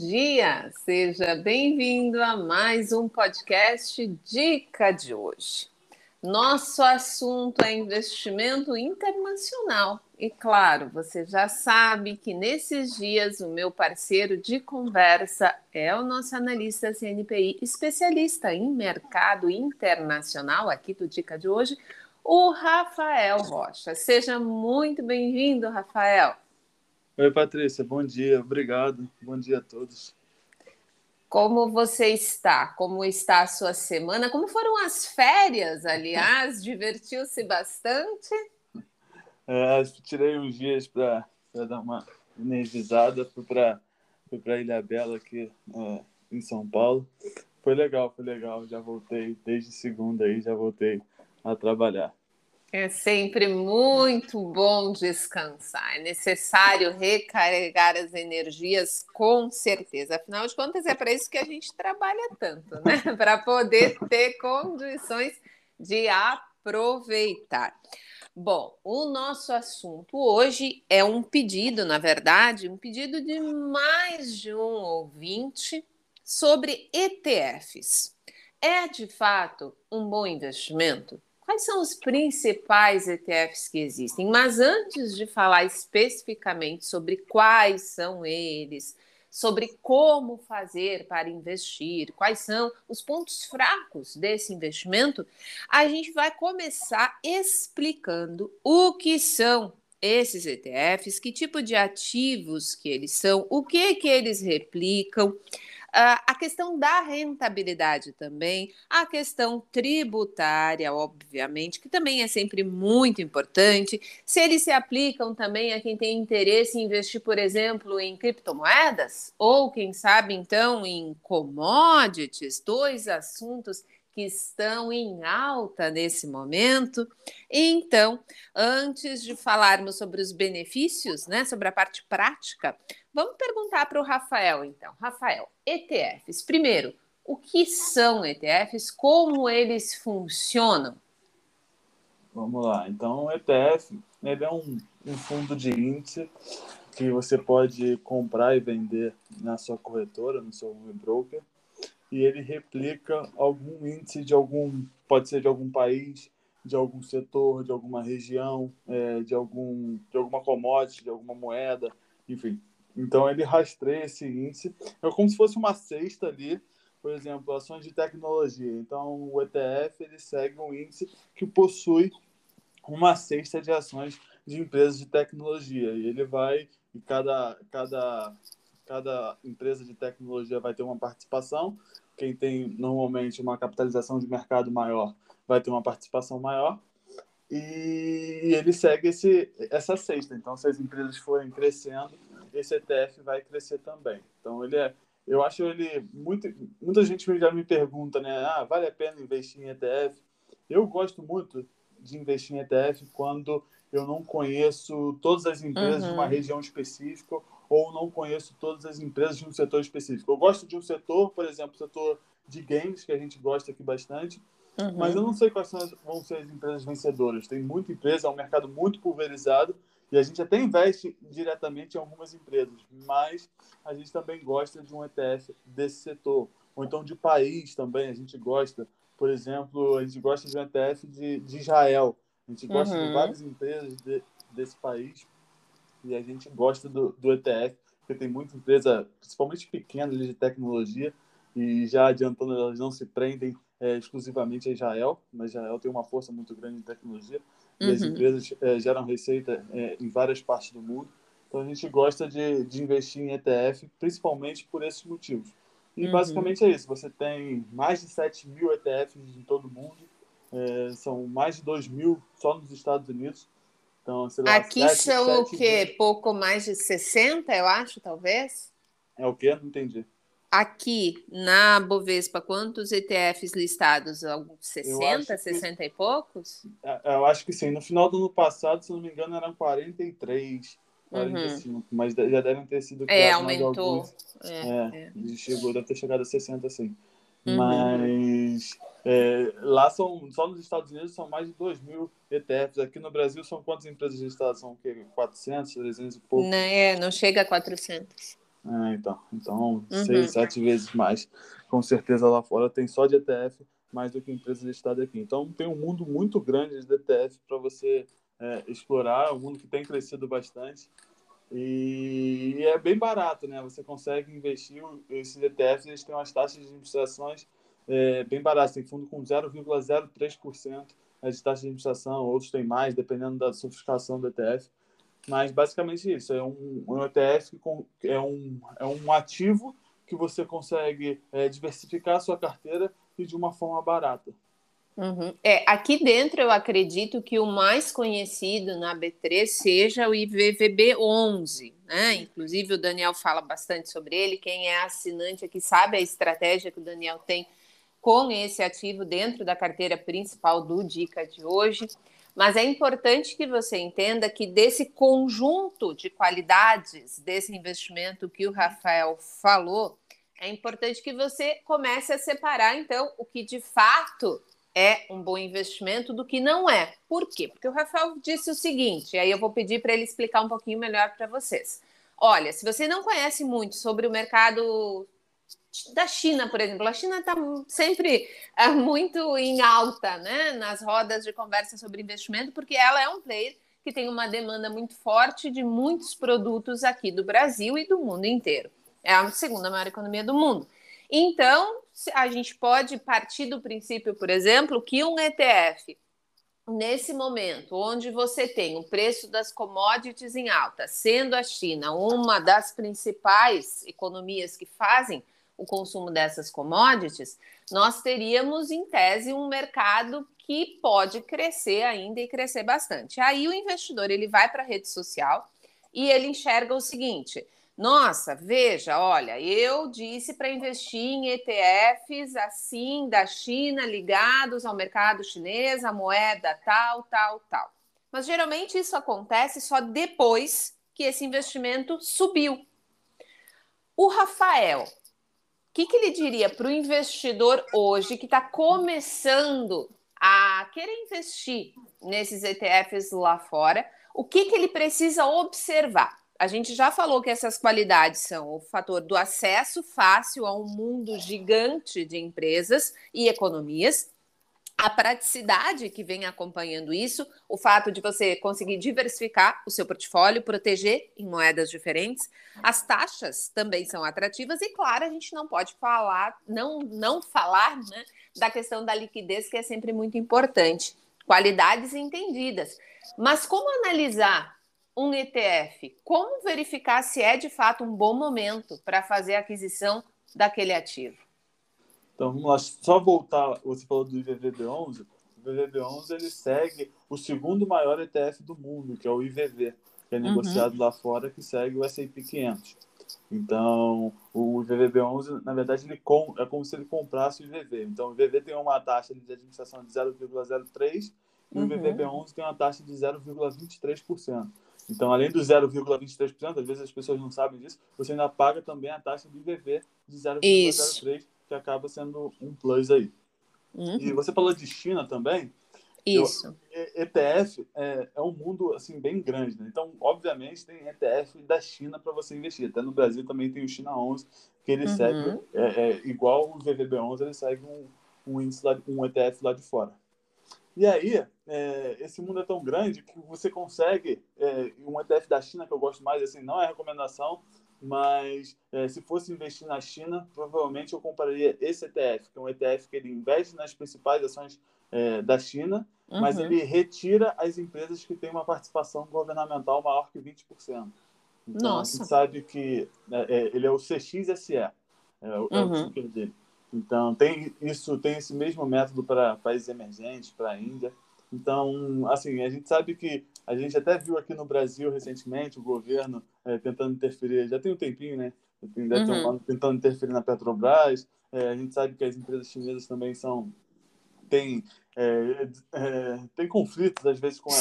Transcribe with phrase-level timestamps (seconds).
[0.00, 0.70] dia!
[0.82, 5.68] Seja bem-vindo a mais um podcast Dica de hoje.
[6.22, 10.00] Nosso assunto é investimento internacional.
[10.18, 16.02] E claro, você já sabe que nesses dias o meu parceiro de conversa é o
[16.02, 21.76] nosso analista CNPI, especialista em mercado internacional, aqui do Dica de hoje,
[22.24, 23.94] o Rafael Rocha.
[23.94, 26.36] Seja muito bem-vindo, Rafael.
[27.20, 29.06] Oi, Patrícia, bom dia, obrigado.
[29.20, 30.16] Bom dia a todos.
[31.28, 32.68] Como você está?
[32.68, 34.30] Como está a sua semana?
[34.30, 36.64] Como foram as férias, aliás?
[36.64, 38.34] Divertiu-se bastante?
[39.46, 42.06] É, tirei uns dias para dar uma
[42.38, 43.78] energizada, fui para
[44.42, 46.00] para Ilha Bela aqui é,
[46.32, 47.06] em São Paulo.
[47.62, 48.66] Foi legal, foi legal.
[48.66, 51.02] Já voltei desde segunda aí, já voltei
[51.44, 52.14] a trabalhar.
[52.72, 55.96] É sempre muito bom descansar.
[55.96, 60.14] É necessário recarregar as energias, com certeza.
[60.14, 63.02] Afinal de contas, é para isso que a gente trabalha tanto, né?
[63.18, 65.32] para poder ter condições
[65.80, 67.74] de aproveitar.
[68.36, 74.54] Bom, o nosso assunto hoje é um pedido, na verdade, um pedido de mais de
[74.54, 75.84] um ouvinte
[76.22, 78.16] sobre ETFs.
[78.62, 81.20] É de fato um bom investimento?
[81.50, 84.24] Quais são os principais ETFs que existem?
[84.24, 88.96] Mas antes de falar especificamente sobre quais são eles,
[89.28, 95.26] sobre como fazer para investir, quais são os pontos fracos desse investimento,
[95.68, 102.88] a gente vai começar explicando o que são esses ETFs, que tipo de ativos que
[102.88, 105.36] eles são, o que que eles replicam,
[105.92, 114.00] a questão da rentabilidade também, a questão tributária, obviamente, que também é sempre muito importante.
[114.24, 119.32] Se eles se aplicam também a quem tem interesse em investir, por exemplo, em criptomoedas,
[119.38, 127.06] ou quem sabe então em commodities, dois assuntos que estão em alta nesse momento.
[127.48, 128.18] Então,
[128.54, 132.76] antes de falarmos sobre os benefícios, né, sobre a parte prática,
[133.12, 134.92] vamos perguntar para o Rafael, então.
[135.00, 136.42] Rafael, ETFs.
[136.42, 136.94] Primeiro,
[137.24, 138.90] o que são ETFs?
[138.90, 140.96] Como eles funcionam?
[142.34, 142.88] Vamos lá.
[142.88, 146.30] Então, o ETF ele é um, um fundo de índice
[146.96, 151.42] que você pode comprar e vender na sua corretora, no seu broker
[152.10, 156.30] e ele replica algum índice de algum, pode ser de algum país,
[156.64, 161.90] de algum setor, de alguma região, é, de algum, de alguma commodity, de alguma moeda,
[162.28, 162.60] enfim.
[162.96, 166.60] Então ele rastreia esse índice, é como se fosse uma cesta ali,
[167.00, 168.72] por exemplo, ações de tecnologia.
[168.72, 172.10] Então o ETF ele segue um índice que possui
[172.86, 178.36] uma cesta de ações de empresas de tecnologia e ele vai e cada cada
[178.86, 181.78] cada empresa de tecnologia vai ter uma participação.
[182.16, 185.14] Quem tem normalmente uma capitalização de mercado maior
[185.46, 186.78] vai ter uma participação maior.
[187.50, 190.34] E ele segue esse, essa cesta.
[190.34, 192.16] Então, se as empresas forem crescendo,
[192.52, 194.20] esse ETF vai crescer também.
[194.40, 194.94] Então, ele é,
[195.26, 196.52] eu acho ele muito.
[196.80, 198.36] Muita gente já me pergunta, né?
[198.44, 200.20] Ah, vale a pena investir em ETF?
[200.68, 201.66] Eu gosto muito
[202.00, 203.62] de investir em ETF quando
[203.92, 206.08] eu não conheço todas as empresas uhum.
[206.08, 206.28] de uma uhum.
[206.28, 207.36] região específica
[207.68, 210.32] ou não conheço todas as empresas de um setor específico.
[210.32, 212.18] Eu gosto de um setor, por exemplo, o setor
[212.48, 214.42] de games, que a gente gosta aqui bastante,
[214.80, 214.96] uhum.
[214.96, 217.46] mas eu não sei quais as, vão ser as empresas vencedoras.
[217.46, 219.76] Tem muita empresa, é um mercado muito pulverizado
[220.12, 223.48] e a gente até investe diretamente em algumas empresas, mas
[223.84, 228.14] a gente também gosta de um ETF desse setor, ou então de país também, a
[228.14, 228.88] gente gosta.
[229.16, 232.16] Por exemplo, a gente gosta de um ETF de, de Israel,
[232.48, 233.06] a gente gosta uhum.
[233.06, 235.26] de várias empresas de, desse país.
[236.02, 241.12] E a gente gosta do, do ETF, porque tem muita empresa, principalmente pequena, de tecnologia,
[241.54, 246.04] e já adiantando, elas não se prendem é, exclusivamente a Israel, mas Israel tem uma
[246.04, 247.40] força muito grande em tecnologia,
[247.80, 248.08] e as uhum.
[248.08, 251.08] empresas é, geram receita é, em várias partes do mundo.
[251.48, 255.52] Então a gente gosta de, de investir em ETF, principalmente por esses motivos.
[255.96, 256.12] E uhum.
[256.12, 256.86] basicamente é isso.
[256.86, 260.08] Você tem mais de 7 mil ETFs em todo o mundo.
[260.52, 263.48] É, são mais de 2 mil só nos Estados Unidos.
[264.02, 265.84] Então, lá, Aqui 7, são 7, o quê?
[265.86, 265.96] 20...
[265.96, 268.72] Pouco mais de 60, eu acho, talvez?
[269.16, 269.54] É o quê?
[269.54, 270.04] Não entendi.
[270.50, 274.24] Aqui na Bovespa, quantos ETFs listados?
[274.24, 275.84] Alguns 60, 60 que...
[275.84, 276.66] e poucos?
[276.82, 277.70] É, eu acho que sim.
[277.70, 280.76] No final do ano passado, se não me engano, eram 43,
[281.08, 281.82] 45, uhum.
[281.90, 284.04] mas já devem ter sido É, aumentou.
[284.42, 285.36] É, é, é.
[285.36, 286.96] Chegou, deve ter chegado a 60, sim.
[287.46, 287.56] Uhum.
[287.56, 292.78] Mas é, lá são, só nos Estados Unidos são mais de 2 mil ETFs.
[292.78, 294.60] Aqui no Brasil são quantas empresas listadas?
[294.60, 295.04] São o quê?
[295.14, 296.48] 400, 300 e pouco?
[296.48, 298.40] Não, é, não chega a 400.
[298.64, 300.04] É, então, então uhum.
[300.04, 301.28] seis, sete vezes mais.
[301.68, 305.18] Com certeza lá fora tem só de ETF mais do que empresas listadas aqui.
[305.18, 308.06] Então tem um mundo muito grande de ETF para você
[308.38, 310.90] é, explorar, um mundo que tem crescido bastante.
[311.52, 313.60] E é bem barato, né?
[313.62, 317.48] Você consegue investir esses ETFs, eles têm umas taxas de administrações
[317.88, 318.72] é, bem baratas.
[318.72, 320.86] Tem fundo com 0,03%
[321.22, 324.70] de taxa de administração, outros têm mais, dependendo da sofisticação do ETF.
[325.28, 327.58] Mas basicamente isso, é um, um ETF
[328.00, 329.76] que é um, é um ativo
[330.06, 334.32] que você consegue é, diversificar a sua carteira e de uma forma barata.
[334.96, 335.32] Uhum.
[335.42, 341.74] É, aqui dentro eu acredito que o mais conhecido na B3 seja o IVVB 11,
[341.86, 342.14] né?
[342.16, 344.36] Inclusive o Daniel fala bastante sobre ele.
[344.36, 347.46] Quem é assinante aqui sabe a estratégia que o Daniel tem
[348.00, 351.86] com esse ativo dentro da carteira principal do Dica de hoje.
[352.34, 358.52] Mas é importante que você entenda que desse conjunto de qualidades desse investimento que o
[358.52, 359.98] Rafael falou,
[360.40, 364.42] é importante que você comece a separar, então, o que de fato
[364.74, 366.94] é um bom investimento do que não é.
[367.08, 367.48] Por quê?
[367.48, 370.78] Porque o Rafael disse o seguinte, aí eu vou pedir para ele explicar um pouquinho
[370.78, 371.82] melhor para vocês.
[372.16, 375.06] Olha, se você não conhece muito sobre o mercado
[375.94, 377.34] da China, por exemplo, a China está
[377.68, 383.08] sempre é, muito em alta, né, nas rodas de conversa sobre investimento, porque ela é
[383.08, 387.86] um player que tem uma demanda muito forte de muitos produtos aqui do Brasil e
[387.86, 388.70] do mundo inteiro.
[389.02, 390.68] É a segunda maior economia do mundo.
[391.10, 391.82] Então,
[392.14, 395.98] a gente pode partir do princípio, por exemplo, que um ETF,
[396.68, 402.38] nesse momento, onde você tem o preço das commodities em alta, sendo a China uma
[402.38, 405.24] das principais economias que fazem
[405.60, 407.38] o consumo dessas commodities,
[407.70, 413.20] nós teríamos, em tese, um mercado que pode crescer ainda e crescer bastante.
[413.20, 415.46] Aí o investidor ele vai para a rede social
[415.92, 417.46] e ele enxerga o seguinte:
[417.76, 425.22] nossa, veja, olha, eu disse para investir em ETFs assim da China, ligados ao mercado
[425.22, 427.70] chinês, a moeda tal, tal, tal.
[428.10, 432.66] Mas geralmente isso acontece só depois que esse investimento subiu.
[433.94, 434.84] O Rafael,
[435.72, 439.88] que, que ele diria para o investidor hoje que está começando
[440.20, 441.72] a querer investir
[442.02, 443.86] nesses ETFs lá fora?
[444.14, 446.18] O que, que ele precisa observar?
[446.38, 450.64] A gente já falou que essas qualidades são o fator do acesso fácil a um
[450.64, 454.10] mundo gigante de empresas e economias,
[454.82, 460.40] a praticidade que vem acompanhando isso, o fato de você conseguir diversificar o seu portfólio,
[460.42, 462.30] proteger em moedas diferentes,
[462.62, 467.76] as taxas também são atrativas e claro, a gente não pode falar, não não falar,
[467.76, 468.04] né,
[468.36, 470.96] da questão da liquidez que é sempre muito importante.
[471.26, 472.78] Qualidades entendidas.
[473.18, 474.58] Mas como analisar
[474.96, 480.02] um ETF, como verificar se é de fato um bom momento para fazer a aquisição
[480.34, 481.29] daquele ativo?
[482.20, 485.06] Então, vamos lá, só voltar, você falou do IVVB11,
[485.42, 489.72] o IVVB11 ele segue o segundo maior ETF do mundo, que é o IVV,
[490.06, 490.24] que é uhum.
[490.24, 490.80] negociado uhum.
[490.80, 492.76] lá fora, que segue o S&P 500.
[493.32, 497.84] Então, o IVVB11, na verdade, ele com, é como se ele comprasse o IVV.
[497.84, 501.14] Então, o IVV tem uma taxa de administração de 0,03
[501.52, 502.24] e o IVVB11 uhum.
[502.34, 504.46] tem uma taxa de 0,23%.
[504.90, 508.90] Então, além do 0,23%, às vezes as pessoas não sabem disso, você ainda paga também
[508.90, 513.12] a taxa do IVV de 0,03%, que acaba sendo um plus aí.
[513.74, 513.98] Uhum.
[514.00, 515.52] E você falou de China também.
[516.06, 516.56] Isso.
[516.72, 519.66] Eu, ETF é, é, um mundo assim bem grande, né?
[519.68, 522.70] Então, obviamente, tem ETF da China para você investir.
[522.70, 524.26] Até no Brasil também tem o China 11,
[524.64, 524.96] que ele uhum.
[524.96, 527.86] segue, é, é, igual o VVB 11, ele segue um,
[528.24, 529.92] um, índice lá, um ETF lá de fora.
[530.76, 535.42] E aí, é, esse mundo é tão grande que você consegue, é, um ETF da
[535.42, 537.42] China que eu gosto mais, assim, não é recomendação,
[537.80, 542.48] mas é, se fosse investir na China, provavelmente eu compraria esse ETF, que é um
[542.48, 544.60] ETF que ele investe nas principais ações
[544.92, 546.20] é, da China, uhum.
[546.20, 550.88] mas ele retira as empresas que têm uma participação governamental maior que 20%.
[551.48, 551.96] Então, Nossa.
[551.96, 554.72] a gente sabe que é, é, ele é o CXSE, é,
[555.22, 555.88] é o uhum.
[555.88, 556.34] ticker dele.
[556.72, 560.92] Então, tem isso, tem esse mesmo método para países emergentes, para a Índia.
[561.32, 565.62] Então, assim, a gente sabe que a gente até viu aqui no Brasil recentemente o
[565.62, 568.32] governo é, tentando interferir, já tem um tempinho, né?
[568.62, 569.38] Uhum.
[569.38, 571.08] tentando interferir na Petrobras.
[571.32, 573.52] É, a gente sabe que as empresas chinesas também são
[574.28, 574.62] tem
[574.96, 577.56] é, é, tem conflitos às vezes com a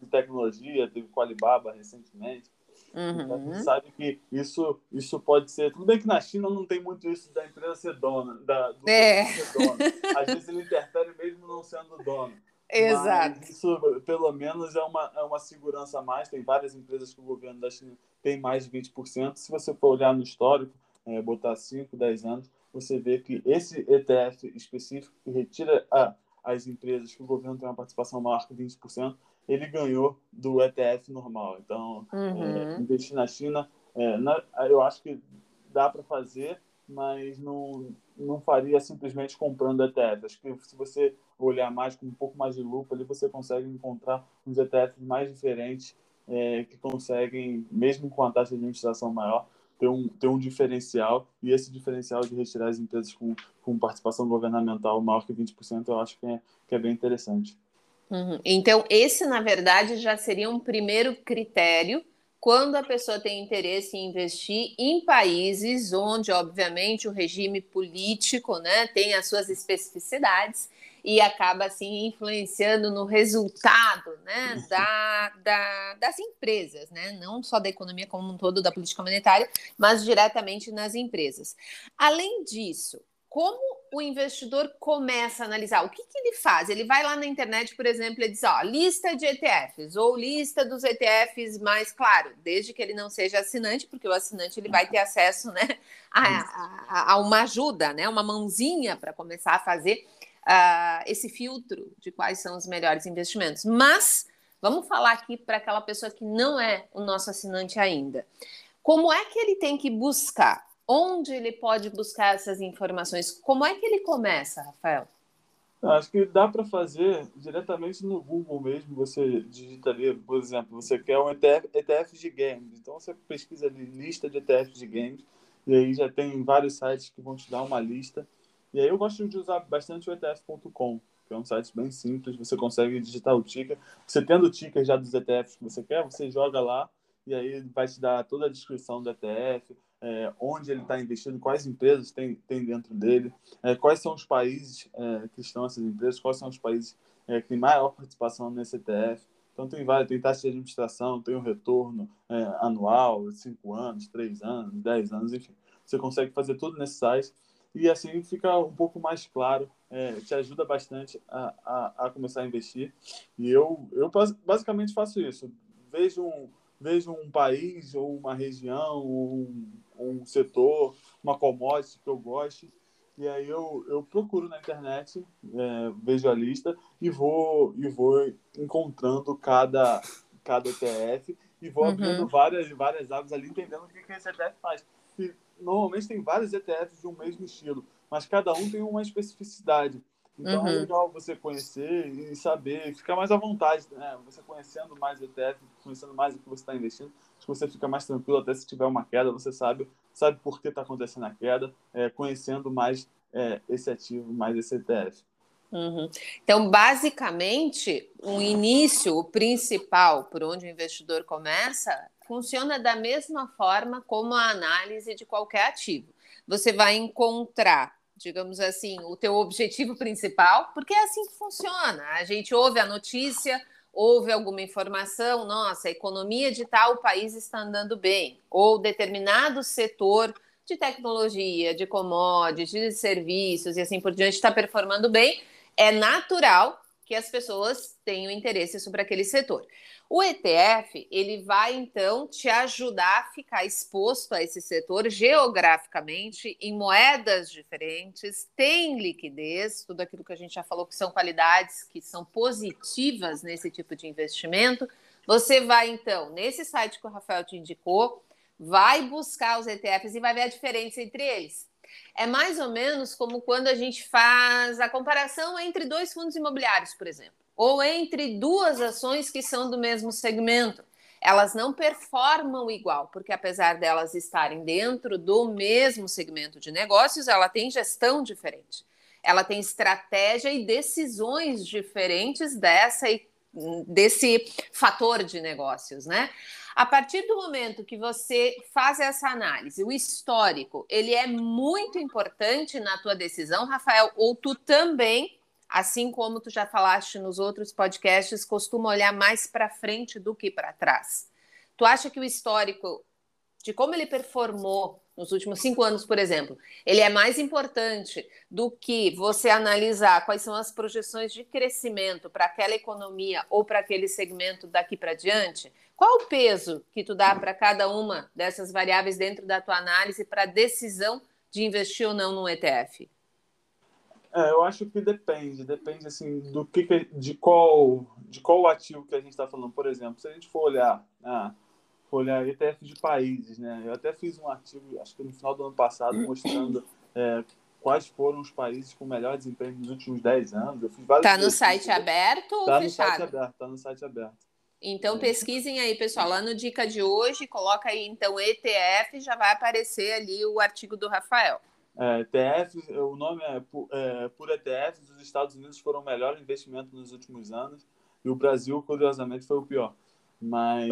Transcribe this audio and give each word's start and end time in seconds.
de 0.00 0.06
tecnologia, 0.06 0.88
teve 0.88 1.08
com 1.08 1.20
a 1.20 1.24
Alibaba 1.24 1.72
recentemente. 1.72 2.50
Uhum. 2.94 3.20
Então, 3.20 3.34
a 3.36 3.38
gente 3.38 3.64
sabe 3.64 3.92
que 3.92 4.20
isso, 4.32 4.80
isso 4.90 5.20
pode 5.20 5.50
ser. 5.50 5.72
Tudo 5.72 5.84
bem 5.84 5.98
que 5.98 6.06
na 6.06 6.20
China 6.20 6.48
não 6.48 6.64
tem 6.64 6.80
muito 6.80 7.10
isso 7.10 7.32
da 7.32 7.44
empresa 7.44 7.74
ser 7.74 7.94
dona, 7.98 8.34
da, 8.44 8.72
do 8.72 8.88
é. 8.88 9.26
ser 9.26 9.52
dono. 9.52 9.76
Às 10.16 10.26
vezes 10.26 10.48
ele 10.48 10.62
interfere 10.64 11.14
mesmo 11.18 11.46
não 11.46 11.62
sendo 11.62 12.02
dono. 12.02 12.32
Exato. 12.70 13.38
Mas 13.40 13.50
isso, 13.50 14.02
pelo 14.04 14.32
menos, 14.32 14.74
é 14.74 14.82
uma, 14.82 15.12
é 15.16 15.22
uma 15.22 15.38
segurança 15.38 15.98
a 15.98 16.02
mais. 16.02 16.28
Tem 16.28 16.42
várias 16.42 16.74
empresas 16.74 17.14
que 17.14 17.20
o 17.20 17.24
governo 17.24 17.60
da 17.60 17.70
China 17.70 17.92
tem 18.22 18.40
mais 18.40 18.68
de 18.68 18.78
20%. 18.78 19.36
Se 19.36 19.50
você 19.50 19.72
for 19.74 19.88
olhar 19.88 20.14
no 20.14 20.22
histórico, 20.22 20.72
é, 21.06 21.22
botar 21.22 21.54
5, 21.54 21.96
10 21.96 22.24
anos, 22.24 22.50
você 22.72 22.98
vê 22.98 23.18
que 23.18 23.40
esse 23.46 23.80
ETF 23.88 24.52
específico, 24.54 25.14
que 25.24 25.30
retira 25.30 25.86
a, 25.90 26.14
as 26.42 26.66
empresas 26.66 27.14
que 27.14 27.22
o 27.22 27.26
governo 27.26 27.56
tem 27.56 27.68
uma 27.68 27.74
participação 27.74 28.20
maior 28.20 28.46
que 28.46 28.54
20%, 28.54 29.16
ele 29.48 29.66
ganhou 29.66 30.18
do 30.32 30.60
ETF 30.60 31.12
normal. 31.12 31.58
Então, 31.60 32.06
uhum. 32.12 32.42
é, 32.42 32.80
investir 32.80 33.14
na 33.14 33.26
China, 33.26 33.70
é, 33.94 34.16
na, 34.16 34.42
eu 34.68 34.82
acho 34.82 35.02
que 35.02 35.20
dá 35.72 35.88
para 35.88 36.02
fazer, 36.02 36.60
mas 36.88 37.38
não, 37.38 37.94
não 38.16 38.40
faria 38.40 38.80
simplesmente 38.80 39.36
comprando 39.36 39.84
ETF. 39.84 40.26
Acho 40.26 40.40
que 40.40 40.56
se 40.64 40.76
você 40.76 41.14
olhar 41.38 41.70
mais 41.70 41.96
com 41.96 42.06
um 42.06 42.12
pouco 42.12 42.36
mais 42.36 42.54
de 42.54 42.62
lupa, 42.62 42.94
ali 42.94 43.04
você 43.04 43.28
consegue 43.28 43.68
encontrar 43.68 44.26
uns 44.46 44.58
ETFs 44.58 44.98
mais 44.98 45.30
diferentes 45.30 45.94
é, 46.28 46.64
que 46.64 46.76
conseguem, 46.76 47.66
mesmo 47.70 48.08
com 48.10 48.22
a 48.24 48.30
taxa 48.30 48.50
de 48.50 48.56
administração 48.56 49.12
maior, 49.12 49.46
ter 49.78 49.88
um, 49.88 50.08
ter 50.08 50.28
um 50.28 50.38
diferencial. 50.38 51.28
E 51.42 51.52
esse 51.52 51.70
diferencial 51.70 52.22
de 52.22 52.34
retirar 52.34 52.68
as 52.68 52.78
empresas 52.78 53.12
com, 53.12 53.34
com 53.62 53.78
participação 53.78 54.28
governamental 54.28 55.00
maior 55.00 55.24
que 55.24 55.32
20%, 55.32 55.88
eu 55.88 56.00
acho 56.00 56.18
que 56.18 56.26
é, 56.26 56.40
que 56.66 56.74
é 56.74 56.78
bem 56.78 56.92
interessante. 56.92 57.58
Uhum. 58.10 58.40
Então, 58.44 58.84
esse, 58.88 59.26
na 59.26 59.40
verdade, 59.40 59.96
já 59.96 60.16
seria 60.16 60.48
um 60.48 60.60
primeiro 60.60 61.16
critério 61.16 62.04
quando 62.40 62.76
a 62.76 62.82
pessoa 62.82 63.18
tem 63.18 63.42
interesse 63.42 63.96
em 63.96 64.08
investir 64.08 64.74
em 64.78 65.04
países 65.04 65.92
onde, 65.92 66.30
obviamente, 66.30 67.08
o 67.08 67.12
regime 67.12 67.60
político 67.60 68.58
né, 68.58 68.86
tem 68.88 69.14
as 69.14 69.28
suas 69.28 69.48
especificidades 69.48 70.68
e 71.06 71.20
acaba 71.20 71.66
assim 71.66 72.06
influenciando 72.06 72.90
no 72.90 73.04
resultado 73.04 74.18
né, 74.24 74.66
da, 74.68 75.32
da, 75.42 75.94
das 75.94 76.18
empresas, 76.18 76.90
né? 76.90 77.12
não 77.12 77.44
só 77.44 77.60
da 77.60 77.68
economia 77.68 78.08
como 78.08 78.32
um 78.32 78.36
todo, 78.36 78.60
da 78.60 78.72
política 78.72 79.04
monetária, 79.04 79.48
mas 79.78 80.04
diretamente 80.04 80.72
nas 80.72 80.96
empresas. 80.96 81.56
Além 81.96 82.42
disso, 82.42 83.00
como 83.36 83.60
o 83.92 84.00
investidor 84.00 84.74
começa 84.80 85.42
a 85.42 85.46
analisar? 85.46 85.84
O 85.84 85.90
que, 85.90 86.02
que, 86.02 86.18
ele 86.20 86.36
faz? 86.36 86.70
Ele 86.70 86.84
vai 86.84 87.02
lá 87.02 87.16
na 87.16 87.26
internet, 87.26 87.76
por 87.76 87.84
exemplo, 87.84 88.24
e 88.24 88.30
diz: 88.30 88.42
ó, 88.42 88.62
lista 88.62 89.14
de 89.14 89.26
ETFs, 89.26 89.94
ou 89.94 90.16
lista 90.16 90.64
dos 90.64 90.82
ETFs 90.82 91.58
mais 91.58 91.92
claro, 91.92 92.32
desde 92.38 92.72
que 92.72 92.80
ele 92.80 92.94
não 92.94 93.10
seja 93.10 93.40
assinante, 93.40 93.86
porque 93.86 94.08
o 94.08 94.12
assinante 94.12 94.58
ele 94.58 94.70
vai 94.70 94.88
ter 94.88 94.96
acesso 94.96 95.52
né, 95.52 95.68
a, 96.10 96.22
a, 96.88 97.12
a 97.12 97.18
uma 97.18 97.42
ajuda, 97.42 97.92
né, 97.92 98.08
uma 98.08 98.22
mãozinha 98.22 98.96
para 98.96 99.12
começar 99.12 99.52
a 99.52 99.58
fazer 99.58 100.06
uh, 100.48 101.04
esse 101.04 101.28
filtro 101.28 101.92
de 101.98 102.10
quais 102.10 102.38
são 102.38 102.56
os 102.56 102.66
melhores 102.66 103.04
investimentos. 103.04 103.66
Mas 103.66 104.26
vamos 104.62 104.88
falar 104.88 105.12
aqui 105.12 105.36
para 105.36 105.58
aquela 105.58 105.82
pessoa 105.82 106.10
que 106.10 106.24
não 106.24 106.58
é 106.58 106.86
o 106.90 107.02
nosso 107.02 107.28
assinante 107.28 107.78
ainda. 107.78 108.26
Como 108.82 109.12
é 109.12 109.26
que 109.26 109.38
ele 109.38 109.56
tem 109.56 109.76
que 109.76 109.90
buscar? 109.90 110.65
Onde 110.88 111.32
ele 111.32 111.52
pode 111.52 111.90
buscar 111.90 112.34
essas 112.34 112.60
informações? 112.60 113.32
Como 113.32 113.64
é 113.64 113.74
que 113.74 113.84
ele 113.84 114.00
começa, 114.00 114.62
Rafael? 114.62 115.08
Acho 115.82 116.10
que 116.10 116.24
dá 116.24 116.48
para 116.48 116.64
fazer 116.64 117.26
diretamente 117.36 118.04
no 118.04 118.20
Google 118.20 118.60
mesmo. 118.60 118.94
Você 118.96 119.40
digita 119.42 119.90
ali, 119.90 120.14
por 120.14 120.38
exemplo, 120.38 120.80
você 120.80 120.98
quer 120.98 121.18
um 121.18 121.30
ETF, 121.30 121.68
ETF 121.72 122.18
de 122.18 122.30
games. 122.30 122.78
Então 122.78 122.94
você 122.94 123.14
pesquisa 123.28 123.66
ali 123.66 123.84
lista 123.84 124.28
de 124.28 124.38
ETFs 124.38 124.78
de 124.78 124.86
games 124.86 125.24
e 125.66 125.74
aí 125.74 125.94
já 125.94 126.10
tem 126.10 126.42
vários 126.42 126.76
sites 126.76 127.10
que 127.10 127.20
vão 127.20 127.36
te 127.36 127.50
dar 127.50 127.62
uma 127.62 127.80
lista. 127.80 128.26
E 128.72 128.80
aí 128.80 128.88
eu 128.88 128.98
gosto 128.98 129.26
de 129.28 129.36
usar 129.36 129.60
bastante 129.60 130.08
o 130.08 130.12
ETF.com, 130.12 131.00
que 131.26 131.34
é 131.34 131.36
um 131.36 131.44
site 131.44 131.72
bem 131.74 131.90
simples. 131.90 132.36
Você 132.36 132.56
consegue 132.56 133.00
digitar 133.00 133.36
o 133.36 133.42
ticker. 133.42 133.78
Você 134.06 134.24
tendo 134.24 134.46
o 134.46 134.50
ticker 134.50 134.84
já 134.84 134.96
dos 134.96 135.12
ETFs 135.12 135.56
que 135.56 135.64
você 135.64 135.82
quer, 135.82 136.04
você 136.04 136.30
joga 136.30 136.60
lá 136.60 136.88
e 137.26 137.34
aí 137.34 137.60
vai 137.60 137.86
te 137.86 138.00
dar 138.00 138.24
toda 138.24 138.46
a 138.46 138.50
descrição 138.50 139.02
do 139.02 139.10
ETF, 139.10 139.76
é, 140.00 140.32
onde 140.38 140.70
ele 140.70 140.82
está 140.82 141.00
investindo, 141.00 141.38
quais 141.38 141.66
empresas 141.66 142.10
tem, 142.10 142.34
tem 142.46 142.64
dentro 142.64 142.94
dele, 142.94 143.32
é, 143.62 143.74
quais 143.74 144.00
são 144.00 144.14
os 144.14 144.24
países 144.24 144.88
é, 144.94 145.28
que 145.34 145.40
estão 145.40 145.64
essas 145.64 145.82
empresas, 145.82 146.20
quais 146.20 146.36
são 146.36 146.48
os 146.48 146.58
países 146.58 146.96
é, 147.26 147.40
que 147.40 147.48
têm 147.48 147.58
maior 147.58 147.90
participação 147.90 148.50
nesse 148.50 148.76
ETF. 148.76 149.26
Então, 149.52 149.66
tem 149.66 149.84
vários, 149.84 150.08
tem 150.08 150.20
taxa 150.20 150.42
de 150.42 150.48
administração, 150.48 151.22
tem 151.22 151.34
o 151.34 151.38
um 151.38 151.42
retorno 151.42 152.08
é, 152.28 152.42
anual, 152.60 153.30
5 153.32 153.72
anos, 153.72 154.06
3 154.08 154.42
anos, 154.42 154.74
10 154.74 155.12
anos, 155.12 155.32
enfim. 155.32 155.54
Você 155.84 155.98
consegue 155.98 156.30
fazer 156.32 156.56
tudo 156.56 156.78
nesse 156.78 156.94
site 156.94 157.32
e 157.74 157.90
assim 157.90 158.22
fica 158.22 158.58
um 158.58 158.72
pouco 158.72 158.98
mais 158.98 159.26
claro, 159.26 159.70
é, 159.90 160.14
te 160.14 160.34
ajuda 160.34 160.64
bastante 160.64 161.20
a, 161.28 161.54
a, 161.64 162.06
a, 162.06 162.10
começar 162.10 162.42
a 162.42 162.46
investir. 162.46 162.92
E 163.38 163.50
eu, 163.50 163.88
eu 163.92 164.10
basicamente 164.44 164.94
faço 164.94 165.20
isso. 165.20 165.52
Vejo 165.92 166.24
um, 166.24 166.48
vejo 166.80 167.12
um 167.12 167.30
país 167.30 167.94
ou 167.94 168.16
uma 168.16 168.34
região, 168.34 168.96
ou 168.96 169.40
um, 169.40 169.72
um 169.98 170.24
setor, 170.24 170.94
uma 171.22 171.38
commodity 171.38 171.98
que 171.98 172.08
eu 172.08 172.16
goste, 172.16 172.72
e 173.18 173.26
aí 173.26 173.48
eu, 173.48 173.84
eu 173.88 174.02
procuro 174.02 174.48
na 174.48 174.58
internet, 174.58 175.24
é, 175.42 175.92
vejo 176.02 176.28
a 176.28 176.34
lista 176.34 176.76
e 177.00 177.08
vou, 177.08 177.74
e 177.76 177.88
vou 177.88 178.30
encontrando 178.58 179.34
cada, 179.36 180.02
cada 180.44 180.68
ETF 180.68 181.36
e 181.62 181.70
vou 181.70 181.84
uhum. 181.84 181.90
abrindo 181.90 182.28
várias, 182.28 182.68
várias 182.70 183.10
abas 183.10 183.32
ali, 183.32 183.48
entendendo 183.48 183.84
o 183.84 183.88
que, 183.88 184.02
que 184.02 184.12
esse 184.12 184.28
ETF 184.28 184.56
faz. 184.60 184.84
E, 185.18 185.34
normalmente 185.58 186.08
tem 186.08 186.20
vários 186.20 186.52
ETFs 186.52 187.00
de 187.00 187.06
um 187.06 187.12
mesmo 187.12 187.44
estilo, 187.44 187.84
mas 188.10 188.26
cada 188.26 188.52
um 188.52 188.70
tem 188.70 188.82
uma 188.82 189.00
especificidade. 189.00 190.02
Então 190.38 190.52
é 190.52 190.58
uhum. 190.58 190.66
é 190.68 190.72
legal 190.72 191.10
você 191.10 191.34
conhecer 191.34 192.08
e 192.08 192.36
saber, 192.36 192.94
ficar 192.94 193.16
mais 193.16 193.30
à 193.30 193.36
vontade, 193.36 193.86
né? 193.92 194.18
Você 194.26 194.42
conhecendo 194.42 194.94
mais 194.96 195.20
o 195.20 195.24
ETF, 195.24 195.58
conhecendo 195.82 196.14
mais 196.14 196.34
o 196.34 196.38
que 196.38 196.48
você 196.48 196.62
está 196.62 196.74
investindo, 196.74 197.10
acho 197.36 197.46
que 197.46 197.46
você 197.46 197.66
fica 197.66 197.88
mais 197.88 198.06
tranquilo 198.06 198.38
até 198.38 198.52
se 198.54 198.66
tiver 198.66 198.84
uma 198.84 199.04
queda, 199.04 199.32
você 199.32 199.50
sabe, 199.50 199.88
sabe 200.12 200.38
por 200.42 200.60
que 200.60 200.68
está 200.68 200.82
acontecendo 200.82 201.24
a 201.24 201.30
queda, 201.30 201.72
é, 201.94 202.10
conhecendo 202.10 202.70
mais 202.70 203.08
é, 203.32 203.60
esse 203.68 203.90
ativo, 203.90 204.30
mais 204.32 204.56
esse 204.56 204.74
ETF. 204.74 205.22
Uhum. 205.72 206.08
Então, 206.44 206.70
basicamente, 206.70 208.08
o 208.22 208.40
início, 208.40 209.16
o 209.16 209.24
principal, 209.24 210.24
por 210.24 210.42
onde 210.44 210.66
o 210.66 210.68
investidor 210.68 211.24
começa, 211.24 212.08
funciona 212.26 212.78
da 212.78 212.94
mesma 212.94 213.48
forma 213.56 214.02
como 214.06 214.34
a 214.34 214.50
análise 214.50 215.14
de 215.14 215.24
qualquer 215.24 215.68
ativo. 215.68 216.08
Você 216.46 216.72
vai 216.72 216.94
encontrar 216.94 217.96
digamos 218.16 218.60
assim, 218.60 218.98
o 219.04 219.16
teu 219.16 219.34
objetivo 219.34 219.94
principal, 219.94 220.70
porque 220.74 220.94
é 220.94 221.04
assim 221.04 221.26
que 221.26 221.34
funciona. 221.34 222.02
A 222.12 222.24
gente 222.24 222.54
ouve 222.54 222.80
a 222.80 222.86
notícia, 222.86 223.60
ouve 223.92 224.32
alguma 224.32 224.62
informação, 224.62 225.44
nossa, 225.44 225.88
a 225.88 225.90
economia 225.90 226.50
de 226.50 226.64
tal 226.64 226.96
país 226.98 227.34
está 227.34 227.60
andando 227.60 227.96
bem, 227.96 228.40
ou 228.50 228.78
determinado 228.78 229.62
setor 229.62 230.34
de 230.64 230.76
tecnologia, 230.76 231.74
de 231.74 231.86
commodities, 231.86 232.70
de 232.70 232.92
serviços 232.92 233.76
e 233.76 233.80
assim 233.80 234.00
por 234.00 234.12
diante 234.12 234.34
está 234.34 234.50
performando 234.50 235.08
bem, 235.08 235.42
é 235.76 235.92
natural 235.92 236.82
que 237.06 237.14
as 237.14 237.30
pessoas 237.30 237.96
tenham 238.04 238.32
interesse 238.32 238.80
sobre 238.80 239.00
aquele 239.00 239.22
setor. 239.22 239.64
O 240.10 240.22
ETF, 240.22 241.06
ele 241.08 241.42
vai 241.44 241.74
então 241.74 242.26
te 242.26 242.48
ajudar 242.48 243.20
a 243.20 243.32
ficar 243.32 243.64
exposto 243.64 244.32
a 244.32 244.42
esse 244.42 244.60
setor 244.60 245.08
geograficamente 245.08 246.58
em 246.60 246.76
moedas 246.76 247.50
diferentes, 247.50 248.50
tem 248.56 249.00
liquidez, 249.00 249.84
tudo 249.84 250.00
aquilo 250.00 250.24
que 250.24 250.32
a 250.32 250.36
gente 250.36 250.54
já 250.54 250.64
falou 250.64 250.84
que 250.84 250.96
são 250.96 251.12
qualidades 251.12 251.84
que 251.84 252.02
são 252.02 252.24
positivas 252.24 253.42
nesse 253.42 253.70
tipo 253.70 253.94
de 253.94 254.08
investimento. 254.08 254.88
Você 255.28 255.60
vai 255.60 255.88
então 255.88 256.30
nesse 256.30 256.64
site 256.64 257.00
que 257.00 257.06
o 257.06 257.10
Rafael 257.10 257.44
te 257.44 257.56
indicou, 257.56 258.24
vai 258.58 259.02
buscar 259.02 259.60
os 259.60 259.66
ETFs 259.68 260.14
e 260.14 260.20
vai 260.20 260.34
ver 260.34 260.42
a 260.42 260.48
diferença 260.48 261.00
entre 261.00 261.22
eles. 261.22 261.68
É 262.16 262.26
mais 262.26 262.58
ou 262.58 262.70
menos 262.70 263.14
como 263.14 263.40
quando 263.40 263.68
a 263.68 263.74
gente 263.74 264.08
faz 264.08 264.80
a 264.80 264.88
comparação 264.88 265.58
entre 265.58 265.84
dois 265.84 266.12
fundos 266.12 266.36
imobiliários, 266.36 266.94
por 266.94 267.06
exemplo 267.06 267.46
ou 267.56 267.82
entre 267.82 268.38
duas 268.38 268.80
ações 268.80 269.30
que 269.30 269.42
são 269.42 269.70
do 269.70 269.78
mesmo 269.78 270.12
segmento. 270.12 270.84
Elas 271.20 271.54
não 271.54 271.72
performam 271.72 272.70
igual, 272.70 273.08
porque 273.08 273.32
apesar 273.32 273.78
delas 273.78 274.14
estarem 274.14 274.62
dentro 274.64 275.16
do 275.16 275.48
mesmo 275.48 276.06
segmento 276.06 276.60
de 276.60 276.70
negócios, 276.70 277.26
ela 277.26 277.48
tem 277.48 277.70
gestão 277.70 278.22
diferente. 278.22 278.84
Ela 279.22 279.42
tem 279.42 279.58
estratégia 279.58 280.52
e 280.52 280.66
decisões 280.66 281.66
diferentes 281.66 282.54
dessa 282.54 283.06
desse 283.86 284.44
fator 284.70 285.24
de 285.24 285.40
negócios, 285.40 286.04
né? 286.04 286.28
A 286.76 286.84
partir 286.84 287.22
do 287.26 287.36
momento 287.36 287.84
que 287.84 287.96
você 287.96 288.54
faz 288.74 289.00
essa 289.00 289.30
análise, 289.30 289.82
o 289.82 289.90
histórico, 289.90 290.86
ele 290.90 291.14
é 291.14 291.26
muito 291.26 291.98
importante 291.98 292.78
na 292.78 292.98
tua 292.98 293.16
decisão, 293.16 293.64
Rafael, 293.64 294.12
ou 294.14 294.36
tu 294.36 294.54
também 294.54 295.36
assim 295.68 296.12
como 296.12 296.40
tu 296.40 296.48
já 296.50 296.66
falaste 296.66 297.18
nos 297.18 297.38
outros 297.38 297.72
podcasts, 297.72 298.44
costuma 298.44 298.90
olhar 298.90 299.12
mais 299.12 299.46
para 299.46 299.68
frente 299.68 300.18
do 300.18 300.34
que 300.34 300.50
para 300.50 300.72
trás. 300.72 301.28
Tu 301.76 301.84
acha 301.84 302.08
que 302.08 302.20
o 302.20 302.24
histórico 302.24 303.04
de 303.62 303.72
como 303.72 303.94
ele 303.94 304.06
performou 304.06 305.02
nos 305.16 305.32
últimos 305.32 305.60
cinco 305.60 305.82
anos, 305.82 306.04
por 306.04 306.18
exemplo, 306.18 306.56
ele 306.84 307.00
é 307.00 307.08
mais 307.08 307.38
importante 307.38 308.24
do 308.48 308.70
que 308.70 309.10
você 309.16 309.48
analisar 309.48 310.24
quais 310.24 310.42
são 310.42 310.54
as 310.54 310.70
projeções 310.70 311.32
de 311.32 311.42
crescimento 311.42 312.30
para 312.30 312.44
aquela 312.44 312.74
economia 312.74 313.44
ou 313.50 313.64
para 313.64 313.80
aquele 313.80 314.06
segmento 314.06 314.68
daqui 314.68 314.96
para 314.96 315.14
diante? 315.14 315.72
Qual 315.96 316.16
o 316.16 316.26
peso 316.26 316.84
que 316.92 317.02
tu 317.02 317.14
dá 317.14 317.34
para 317.34 317.54
cada 317.54 317.88
uma 317.88 318.30
dessas 318.34 318.70
variáveis 318.70 319.16
dentro 319.16 319.46
da 319.46 319.60
tua 319.60 319.78
análise 319.78 320.24
para 320.24 320.42
a 320.42 320.46
decisão 320.46 321.22
de 321.50 321.64
investir 321.64 322.06
ou 322.06 322.12
não 322.12 322.32
no 322.32 322.48
ETF? 322.48 323.08
É, 324.34 324.50
eu 324.50 324.62
acho 324.62 324.84
que 324.84 325.00
depende, 325.00 325.64
depende 325.64 326.06
assim 326.06 326.40
do 326.40 326.66
que, 326.66 327.08
de 327.12 327.34
qual 327.34 328.04
de 328.28 328.40
qual 328.40 328.66
ativo 328.66 329.06
que 329.06 329.14
a 329.14 329.20
gente 329.20 329.30
está 329.30 329.46
falando. 329.46 329.72
Por 329.72 329.86
exemplo, 329.86 330.20
se 330.20 330.28
a 330.28 330.32
gente 330.32 330.48
for 330.48 330.64
olhar, 330.64 331.02
ah, 331.24 331.54
for 332.10 332.18
olhar 332.18 332.46
ETF 332.46 332.84
de 332.84 332.94
países, 333.00 333.58
né? 333.58 333.82
Eu 333.86 333.94
até 333.94 334.12
fiz 334.12 334.38
um 334.38 334.48
artigo, 334.48 335.00
acho 335.00 335.16
que 335.16 335.22
no 335.22 335.32
final 335.32 335.54
do 335.54 335.64
ano 335.64 335.74
passado, 335.74 336.18
mostrando 336.18 336.84
é, 337.14 337.42
quais 337.80 338.06
foram 338.08 338.40
os 338.40 338.50
países 338.50 338.92
com 338.92 339.06
melhor 339.06 339.38
desempenho 339.38 339.76
nos 339.78 339.88
últimos 339.88 340.20
10 340.20 340.52
anos. 340.52 340.82
Eu 340.82 340.90
fiz 340.90 341.06
vários. 341.06 341.26
Está 341.26 341.38
no 341.38 341.50
site 341.50 341.90
aberto 341.90 342.52
ou 342.52 342.66
tá 342.66 342.80
fechado? 342.80 343.08
No 343.08 343.16
site 343.16 343.22
aberto, 343.22 343.52
está 343.52 343.68
no 343.68 343.78
site 343.78 344.04
aberto. 344.04 344.45
Então 344.80 345.18
pesquisem 345.18 345.80
aí, 345.80 345.94
pessoal. 345.94 346.28
Lá 346.28 346.42
no 346.42 346.54
Dica 346.54 346.86
de 346.86 347.02
hoje, 347.02 347.46
coloca 347.46 347.88
aí 347.88 348.06
então 348.06 348.38
ETF, 348.38 349.20
já 349.20 349.34
vai 349.36 349.52
aparecer 349.52 350.12
ali 350.12 350.44
o 350.44 350.60
artigo 350.60 350.96
do 350.96 351.08
Rafael. 351.08 351.60
É, 351.98 352.20
ETF, 352.20 352.92
o 352.92 353.16
nome 353.16 353.42
é 353.42 353.60
por, 353.60 353.88
é, 353.90 354.28
por 354.28 354.50
ETF, 354.50 355.00
os 355.00 355.22
Estados 355.22 355.56
Unidos 355.56 355.78
foram 355.78 356.00
o 356.00 356.04
melhor 356.04 356.38
investimento 356.38 356.94
nos 356.94 357.10
últimos 357.10 357.52
anos 357.52 357.86
e 358.22 358.28
o 358.28 358.34
Brasil, 358.34 358.82
curiosamente, 358.82 359.46
foi 359.46 359.56
o 359.56 359.62
pior. 359.62 359.94
Mas 360.40 360.90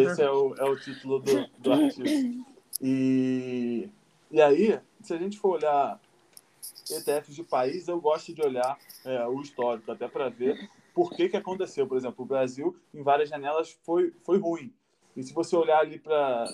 esse 0.00 0.22
é 0.22 0.30
o, 0.30 0.54
é 0.54 0.64
o 0.64 0.78
título 0.78 1.18
do, 1.18 1.46
do 1.58 1.72
artigo. 1.72 2.46
E, 2.80 3.90
e 4.30 4.40
aí, 4.40 4.80
se 5.02 5.12
a 5.12 5.18
gente 5.18 5.38
for 5.38 5.56
olhar 5.56 6.00
ETFs 6.90 7.34
de 7.34 7.42
país, 7.42 7.86
eu 7.86 8.00
gosto 8.00 8.32
de 8.32 8.40
olhar 8.40 8.78
é, 9.04 9.26
o 9.26 9.40
histórico, 9.42 9.92
até 9.92 10.08
para 10.08 10.28
ver 10.30 10.68
por 10.94 11.12
que, 11.12 11.28
que 11.28 11.36
aconteceu. 11.36 11.86
Por 11.86 11.96
exemplo, 11.96 12.24
o 12.24 12.28
Brasil, 12.28 12.76
em 12.94 13.02
várias 13.02 13.28
janelas, 13.28 13.76
foi, 13.82 14.12
foi 14.24 14.38
ruim. 14.38 14.72
E 15.16 15.22
se 15.22 15.32
você 15.32 15.54
olhar 15.56 15.80
ali 15.80 15.98
para 15.98 16.46